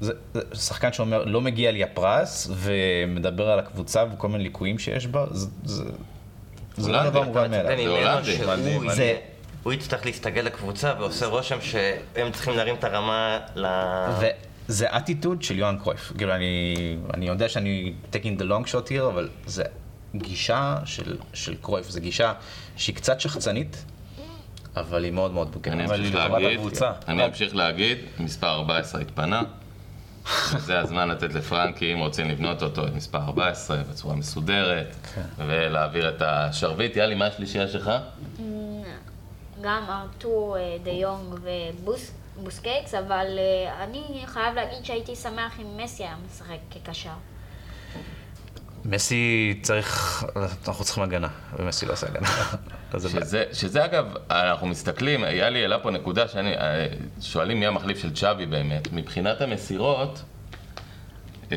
[0.00, 5.06] זה, זה שחקן שאומר, לא מגיע לי הפרס, ומדבר על הקבוצה וכל מיני ליקויים שיש
[5.06, 5.84] בה, זה, זה,
[6.76, 7.10] זה לא.
[7.10, 8.24] דבר מובן מאליו.
[8.24, 8.90] זה הולנדי.
[8.94, 9.16] זה-
[9.62, 13.66] הוא יצטרך להסתגל לקבוצה ועושה רושם שהם צריכים להרים את הרמה ל...
[14.68, 16.12] וזה אטיטוד של יוהאן קרויף.
[16.18, 16.74] כאילו, אני,
[17.14, 19.64] אני יודע שאני taking the long shot here, אבל זה
[20.14, 22.32] גישה של, של קרויף, זו גישה
[22.76, 23.84] שהיא קצת שחצנית,
[24.76, 25.74] אבל היא מאוד מאוד בוגרת.
[25.74, 26.92] אני אבל אמשיך היא לטובת להגיד, הקבוצה.
[27.08, 29.42] אני אמשיך להגיד, מספר 14 התפנה.
[30.58, 35.22] זה הזמן לתת לפרנקי, אם רוצים לבנות אותו, את מספר 14 בצורה מסודרת, כן.
[35.46, 36.96] ולהעביר את השרביט.
[36.96, 37.90] יאלי, מה השלישייה שלך?
[39.60, 41.34] גם ארתור דה יונג
[42.38, 47.10] ובוסקקס, אבל אה, אני חייב להגיד שהייתי שמח אם מסי היה משחק כקשר.
[48.84, 50.24] מסי צריך,
[50.68, 52.28] אנחנו צריכים הגנה, ומסי לא עושה הגנה.
[53.08, 56.86] שזה, שזה אגב, אנחנו מסתכלים, יאלי העלה פה נקודה שאני, אה,
[57.20, 58.92] שואלים מי המחליף של צ'אבי באמת.
[58.92, 60.22] מבחינת המסירות,
[61.52, 61.56] אה,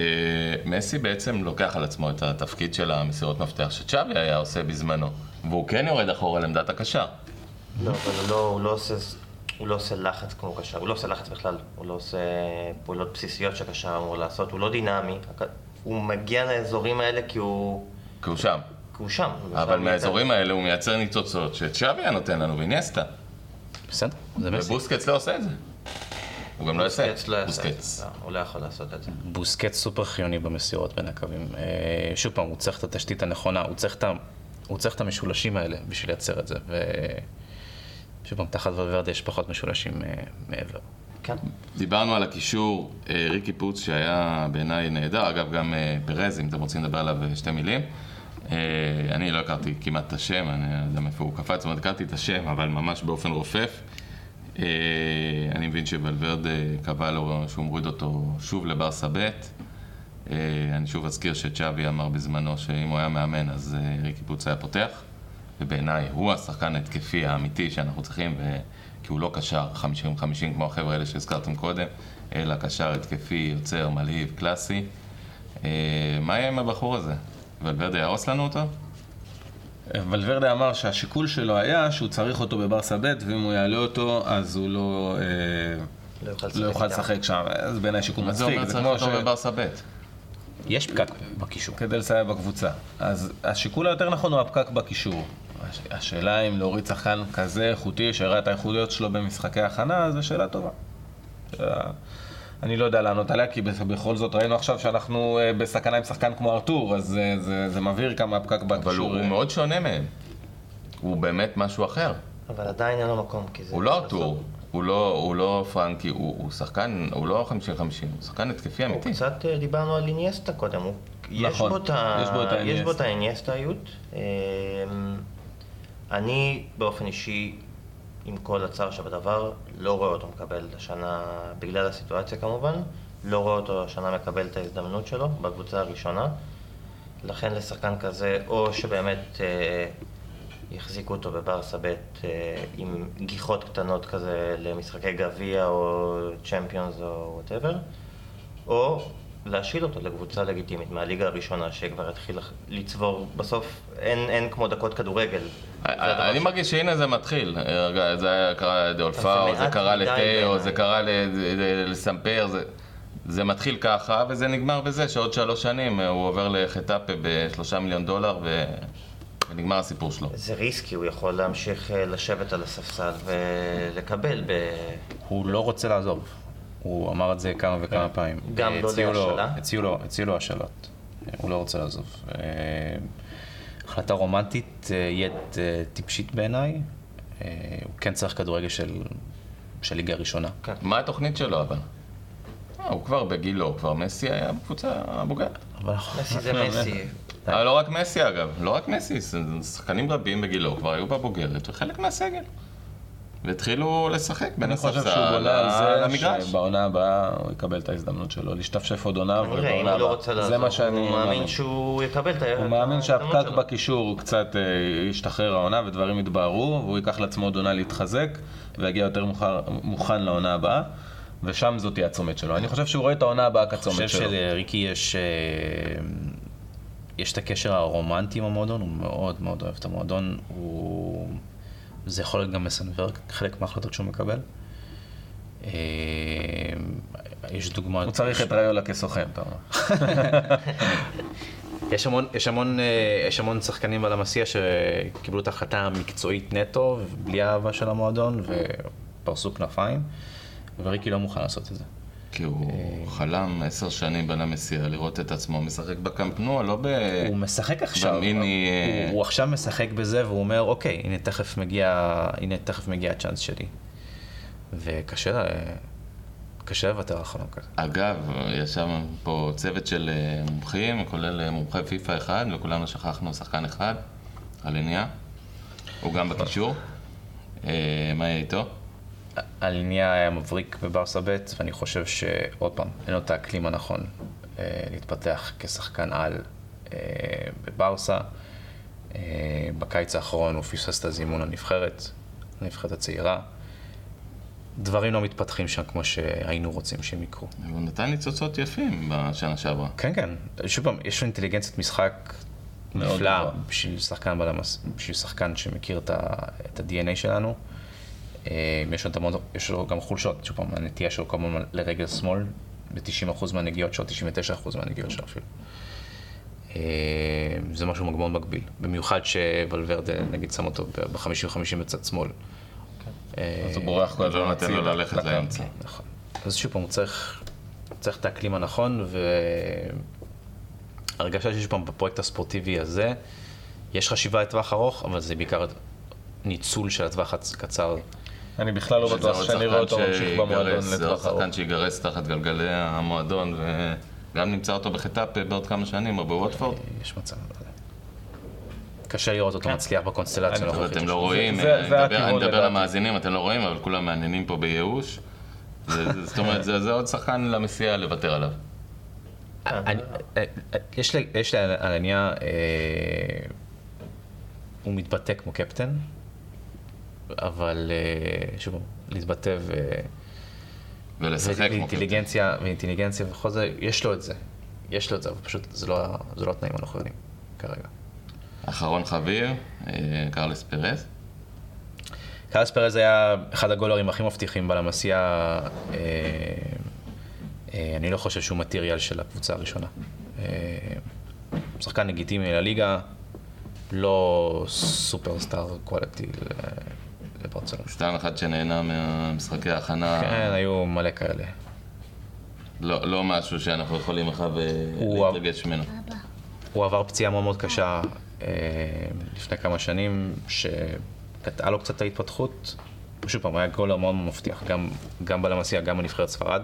[0.66, 5.10] מסי בעצם לוקח על עצמו את התפקיד של המסירות מפתח שצ'אבי היה עושה בזמנו,
[5.50, 7.06] והוא כן יורד אחורה לעמדת הקשר.
[7.84, 8.96] לא, אבל הוא לא, הוא לא עושה...
[9.62, 12.18] הוא לא עושה לחץ כמו קשר, הוא לא עושה לחץ בכלל, הוא לא עושה
[12.86, 15.18] פעולות בסיסיות שקשר אמור לעשות, הוא לא דינמי,
[15.84, 17.88] הוא מגיע לאזורים האלה כי הוא,
[18.24, 18.60] כי הוא שם.
[18.98, 19.30] כי הוא שם.
[19.50, 23.04] הוא אבל מהאזורים האלה הוא מייצר ניצוצות שצ'אבי היה נותן לנו, ואיניאסטה.
[23.90, 24.72] בסדר, זה מסי.
[24.72, 25.50] ובוסקץ לא עושה את זה.
[26.58, 27.12] הוא גם לא יעשה.
[27.12, 27.84] בוסקץ לא יעשה את בוסקץ.
[27.84, 29.12] זה, לא, הוא לא יכול לעשות את זה.
[29.24, 31.48] בוסקט סופר חיוני במסירות בין הקווים.
[31.58, 33.62] אה, שוב פעם, הוא צריך את התשתית הנכונה,
[34.68, 36.56] הוא צריך את המשולשים האלה בשביל לייצר את זה.
[38.36, 40.14] פעם, תחת ולוורדה יש פחות משולשים אה,
[40.50, 40.80] מעבר.
[41.24, 41.36] כן.
[41.78, 46.60] דיברנו על הקישור, אה, ריקי פוץ שהיה בעיניי נהדר, אגב גם אה, פרז, אם אתם
[46.60, 47.82] רוצים לדבר עליו שתי מילים.
[49.12, 52.04] אני לא הכרתי כמעט את השם, אני לא יודע מאיפה הוא קפץ, זאת אומרת, הכרתי
[52.04, 53.82] את השם, אבל ממש באופן רופף.
[55.56, 56.40] אני מבין שוולברד
[56.82, 59.30] קבע לו שהוא מוריד אותו שוב לברסה ב'.
[60.74, 65.04] אני שוב אזכיר שצ'אבי אמר בזמנו שאם הוא היה מאמן אז ריקי פוץ היה פותח.
[65.62, 68.58] ובעיניי הוא השחקן ההתקפי האמיתי שאנחנו צריכים, ו...
[69.04, 69.84] כי הוא לא קשר 50-50
[70.54, 71.88] כמו החבר'ה האלה שהזכרתם קודם,
[72.36, 74.84] אלא קשר התקפי, יוצר, מלהיב, קלאסי.
[75.64, 75.70] אה,
[76.22, 77.14] מה יהיה עם הבחור הזה?
[77.62, 78.60] ולוורדה יהרוס לנו אותו?
[79.96, 84.56] ולוורדה אמר שהשיקול שלו היה שהוא צריך אותו בברסה ב' ואם הוא יעלה אותו אז
[84.56, 85.84] הוא לא, אה,
[86.56, 87.44] לא יוכל לא לשחק שם.
[87.74, 88.60] זה בעיניי שיקול מה זה מצחיק.
[88.60, 89.22] אומר צריך אותו ש...
[89.22, 89.68] בברסה ב'?
[90.68, 91.76] יש פקק בקישור.
[91.76, 92.70] כדי לסייע בקבוצה.
[93.00, 95.26] אז השיקול היותר נכון הוא הפקק בקישור.
[95.70, 100.48] הש- השאלה אם להוריד שחקן כזה איכותי שהראה את האיכותיות שלו במשחקי הכנה, זו שאלה
[100.48, 100.70] טובה.
[101.58, 101.92] שאלה-
[102.64, 106.34] אני לא יודע לענות עליה, כי בכל זאת ראינו עכשיו שאנחנו אה, בסכנה עם שחקן
[106.38, 108.92] כמו ארתור, אז זה, זה, זה מבהיר כמה הפקק בקישור.
[108.92, 110.06] אבל הוא, הוא אה, מאוד שונה מהם.
[111.02, 112.14] הוא באמת משהו אחר.
[112.50, 113.76] אבל עדיין אין לו מקום, כי זה...
[113.76, 117.52] הוא לא ארתור, הוא לא, הוא לא פרנקי, הוא, הוא שחקן, הוא לא 50-50,
[117.82, 117.88] הוא
[118.22, 119.12] שחקן התקפי הוא אמיתי.
[119.14, 120.94] קצת אה, דיברנו על איניאסטה קודם, הוא...
[121.32, 122.82] יש נכון, בו את ה- יש בו את יש
[126.12, 127.56] אני באופן אישי,
[128.26, 131.24] עם כל הצער שבדבר, לא רואה אותו מקבל השנה,
[131.60, 132.74] בגלל הסיטואציה כמובן,
[133.24, 136.28] לא רואה אותו השנה מקבל את ההזדמנות שלו בקבוצה הראשונה.
[137.24, 139.88] לכן לשחקן כזה, או שבאמת אה,
[140.72, 141.86] יחזיקו אותו בברסה ב'
[142.24, 147.76] אה, עם גיחות קטנות כזה למשחקי גביע או צ'מפיונס או whatever,
[148.68, 149.02] או
[149.46, 152.40] להשאיל אותו לקבוצה לגיטימית מהליגה הראשונה שכבר התחיל
[152.70, 153.66] לצבור, בסוף
[154.00, 155.42] אין, אין כמו דקות כדורגל.
[155.86, 157.58] הדבר אני ש- מרגיש שהנה זה מתחיל.
[157.90, 160.60] רגע, זה היה קרה לדאולופאו, זה קרה לטיו.
[160.60, 161.02] זה קרה
[161.88, 162.64] לסמפר, זה-
[163.26, 168.06] זה מתחיל ככה, וזה נגמר בזה שעוד שלוש שנים אה, הוא עובר לחטאפה בשלושה מיליון
[168.06, 168.66] דולר, ו-
[169.50, 170.30] ונגמר הסיפור שלו.
[170.34, 174.52] זה ריסקי, הוא יכול להמשיך אה, לשבת על הספסל ולקבל ב...
[175.28, 176.28] הוא לא רוצה לעזוב.
[176.84, 178.40] הוא אמר את זה כמה וכמה פעמים.
[178.54, 178.82] גם לא
[179.14, 179.54] להשאלה?
[179.58, 179.82] הציעו
[180.26, 180.90] לו- השאלות.
[181.38, 182.06] הוא לא רוצה לעזוב.
[182.36, 182.42] אה,
[183.88, 185.28] החלטה רומנטית אה,
[185.58, 186.82] אה, טיפשית בעיניי.
[187.42, 187.48] אה,
[187.84, 189.02] הוא כן צריך כדורגל של
[189.82, 190.48] של ליגה ראשונה.
[190.82, 191.78] מה התוכנית שלו אבל?
[192.80, 195.58] אה, הוא כבר בגילו, כבר מסי היה בקבוצה הבוגרת.
[195.84, 197.02] אבל מסי זה מסי.
[197.48, 199.20] אה, לא רק מסי אגב, לא רק מסי,
[199.64, 202.44] שחקנים רבים בגילו כבר היו בבוגרת וחלק מהסגל.
[203.46, 206.44] והתחילו לשחק בין אני חושב שהוא הספסל בונה על זה למגרש.
[206.44, 210.06] שבעונה הבאה הוא יקבל את ההזדמנות שלו, להשתפשף עוד עונה נראה, אם ובעונה הוא לא
[210.06, 210.16] הבאה.
[210.16, 212.46] רוצה זה מה שאני הוא מאמין שהוא יקבל את ה...
[212.46, 213.58] הוא את מאמין ההזדמנות שהפקק שלו.
[213.58, 214.62] בקישור הוא קצת אה,
[215.10, 218.38] ישתחרר העונה ודברים יתבהרו, והוא ייקח לעצמו עוד עונה להתחזק,
[218.78, 219.26] ויגיע יותר
[219.84, 220.82] מוכן, לעונה הבאה,
[221.44, 222.58] ושם זאת תהיה הצומת שלו.
[222.58, 224.30] אני חושב שהוא רואה את העונה הבאה אני כצומת חושב שלו.
[224.30, 225.22] שלריקי יש, אה,
[227.18, 231.30] יש את הקשר הרומנטי עם המועדון, הוא מאוד מאוד אוהב את המועדון, הוא...
[232.06, 234.40] זה יכול להיות גם מסנוור חלק מההחלטות שהוא מקבל.
[235.64, 235.72] אה,
[237.52, 238.06] יש דוגמאות...
[238.06, 239.58] הוא צריך את ראיולה כסוכן, אתה אומר.
[241.92, 247.00] יש המון, יש המון, אה, יש המון שחקנים על המסיע שקיבלו את ההחלטה המקצועית נטו,
[247.24, 248.44] בלי האהבה של המועדון,
[249.24, 250.04] ופרסו כנפיים,
[250.84, 251.84] וריקי לא מוכן לעשות את זה.
[252.32, 256.88] כי הוא חלם עשר שנים בנה מסיע לראות את עצמו משחק בקמפנוע, לא ב...
[257.28, 261.58] הוא משחק עכשיו, במיני, אה, הוא, הוא עכשיו משחק בזה והוא אומר, אוקיי, הנה תכף
[261.58, 261.90] מגיע,
[262.38, 263.66] הנה תכף מגיע הצ'אנס שלי.
[264.74, 265.44] וקשה
[266.66, 267.68] קשה לוותר על חלום כזה.
[267.76, 268.16] אגב,
[268.48, 268.88] ישב
[269.24, 273.96] פה צוות של אה, מומחים, כולל אה, מומחה פיפא אחד, וכולנו שכחנו שחקן אחד,
[274.66, 275.08] אלניה.
[276.02, 276.74] הוא גם בקישור.
[277.68, 278.70] אה, מה יהיה איתו?
[279.64, 284.06] אליניה היה מבריק בברסה ב', ואני חושב שעוד פעם, אין לו את האקלים הנכון
[284.60, 286.38] אה, להתפתח כשחקן על
[286.94, 286.98] אה,
[287.66, 288.18] בברסה.
[289.16, 292.04] אה, בקיץ האחרון הוא פספס את הזימון לנבחרת,
[292.62, 293.42] לנבחרת הצעירה.
[294.78, 297.48] דברים לא מתפתחים שם כמו שהיינו רוצים שהם יקרו.
[297.70, 299.90] הוא נתן ניצוצות יפים בשנה שעברה.
[299.98, 300.30] כן, כן.
[300.68, 302.34] שוב פעם, יש לו אינטליגנציית משחק
[302.96, 303.56] מאוד נפלא גבוהה.
[303.68, 304.38] בשביל שחקן.
[304.96, 305.98] בשביל שחקן שמכיר.
[305.98, 306.10] את
[306.80, 307.56] ה-DNA שלנו.
[308.48, 309.34] אה, יש לו, המון...
[309.56, 312.44] יש לו גם חולשות, שוב פעם, הנטייה שלו הזמן לרגל שמאל,
[312.94, 315.46] ב-90% מהנגיעות שלו, 99% מהנגיעות שלו אפילו.
[316.76, 316.82] אה,
[317.74, 322.30] זה משהו מאוד מגביל, במיוחד שוולברדה נגיד שם אותו ב-50-50 בצד שמאל.
[323.38, 324.82] אה, אז הוא בורח כל הזמן נותן לו.
[324.82, 325.28] ללכת לקו.
[325.28, 325.64] לאמצע.
[325.84, 326.06] נכון.
[326.46, 327.44] אז שוב פעם, הוא צריך
[328.20, 329.08] את האקלים הנכון,
[331.20, 333.14] והרגשה שיש פעם בפרויקט הספורטיבי הזה,
[333.94, 335.66] יש חשיבה לטווח ארוך, אבל זה בעיקר
[336.46, 337.96] ניצול של הטווח הקצר.
[338.62, 341.40] אני בכלל לא בטוח שאני רואה אותו ממשיך במועדון שיגרס, זה עוד לטווח ארוך.
[341.40, 343.60] שחקן שיגרס תחת גלגלי המועדון,
[344.34, 346.78] וגם נמצא אותו בחטאפה בעוד כמה שנים, או בווטפורד.
[347.02, 347.66] יש מצב, לא.
[349.08, 350.98] קשה לראות אותו מצליח בקונסטלציה אני- הנוכחית.
[350.98, 351.14] אתם לא.
[351.14, 352.66] רואים, זה- אני זה מדבר-.
[352.66, 355.20] למאזינים, אתם לא רואים, אבל כולם מעניינים פה בייאוש.
[356.24, 358.50] זאת אומרת, זה עוד שחקן למסיע לוותר עליו.
[359.68, 359.82] אה,
[360.38, 360.44] אה,
[360.98, 361.28] יש לי,
[361.80, 361.94] על
[362.42, 362.48] אה,
[364.84, 365.90] הוא מתבטא כמו קפטן,
[367.40, 368.76] אבל אה, שוב,
[369.10, 369.58] להתבטא
[371.20, 371.66] ולשחק כמו.
[371.70, 374.34] ואינטליגנציה, ואינטליגנציה וכל זה, יש לו את זה.
[374.92, 377.14] יש לו את זה, אבל פשוט זה לא, זה לא התנאים הנכונים
[377.60, 377.88] כרגע.
[378.66, 379.50] אחרון חביב,
[379.88, 381.06] אה, קרלס פרס.
[382.52, 385.60] קרלס פרז היה אחד הגולרים הכי מבטיחים בלמסייה.
[385.94, 385.98] אה,
[387.74, 389.88] אה, אני לא חושב שהוא מטריאל של הקבוצה הראשונה.
[390.40, 390.46] אה,
[391.80, 393.00] שחקן לגיטימי לליגה,
[393.92, 396.26] לא סופרסטאר קואליטי
[397.44, 397.84] לברצלונה.
[397.90, 400.22] סתם אחד שנהנה מהמשחקי ההכנה.
[400.22, 401.44] כן, היו מלא כאלה.
[402.82, 404.64] לא, לא משהו שאנחנו יכולים עכשיו אה,
[405.00, 405.84] להתרגש ממנו.
[406.74, 408.02] הוא עבר פציעה מאוד מאוד קשה
[408.42, 408.48] אה,
[409.36, 412.76] לפני כמה שנים, שקטעה לו קצת את ההתפתחות.
[413.28, 414.90] שוב פעם, היה גולר מאוד מבטיח, גם,
[415.24, 416.62] גם בלמסייה, גם בנבחרת ספרד.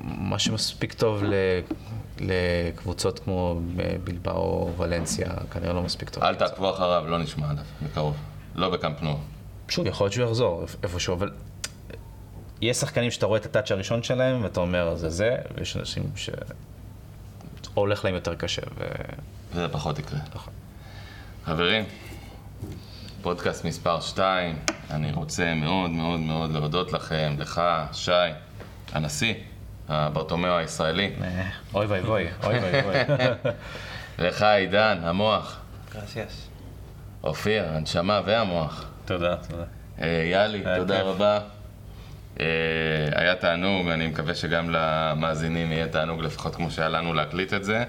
[0.00, 1.34] מה שמספיק טוב ל,
[2.20, 3.60] לקבוצות כמו
[4.04, 6.24] בלבאו, ולנסיה, כנראה לא מספיק טוב.
[6.24, 8.16] אל תעקבו אחריו, לא נשמע עליו, בקרוב.
[8.54, 9.18] לא בקמפנו.
[9.68, 11.30] שוב, יכול להיות שהוא יחזור איפשהו, אבל
[12.60, 16.30] יש שחקנים שאתה רואה את הטאץ' הראשון שלהם, ואתה אומר, זה זה, ויש אנשים ש...
[17.74, 18.84] הולך להם יותר קשה, ו...
[19.52, 20.18] וזה פחות יקרה.
[20.34, 20.52] נכון.
[21.44, 21.84] חברים,
[23.22, 24.58] פודקאסט מספר 2,
[24.90, 28.10] אני רוצה מאוד מאוד מאוד להודות לכם, לך, שי,
[28.92, 29.34] הנשיא,
[29.88, 31.12] הברטומיאו הישראלי,
[31.74, 32.94] אוי ואבוי, אוי ואבוי.
[34.28, 35.60] לך עידן, המוח,
[35.92, 36.48] גרסיאס.
[37.24, 38.91] אופיר, הנשמה והמוח.
[39.12, 39.64] תודה, תודה.
[40.02, 41.06] אה, יאלי, תודה כיף.
[41.06, 41.38] רבה.
[42.40, 42.46] אה,
[43.14, 47.84] היה תענוג, אני מקווה שגם למאזינים יהיה תענוג לפחות כמו שהיה לנו להקליט את זה.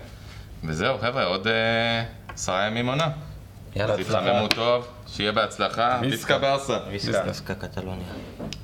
[0.64, 2.04] וזהו, חבר'ה, עוד אה,
[2.34, 3.10] עשרה ימים עונה.
[3.76, 6.00] יאללה, תתחממו טוב, שיהיה בהצלחה.
[6.02, 6.78] ויסקה ברסה.
[6.92, 8.06] ויסקה קטלוניה.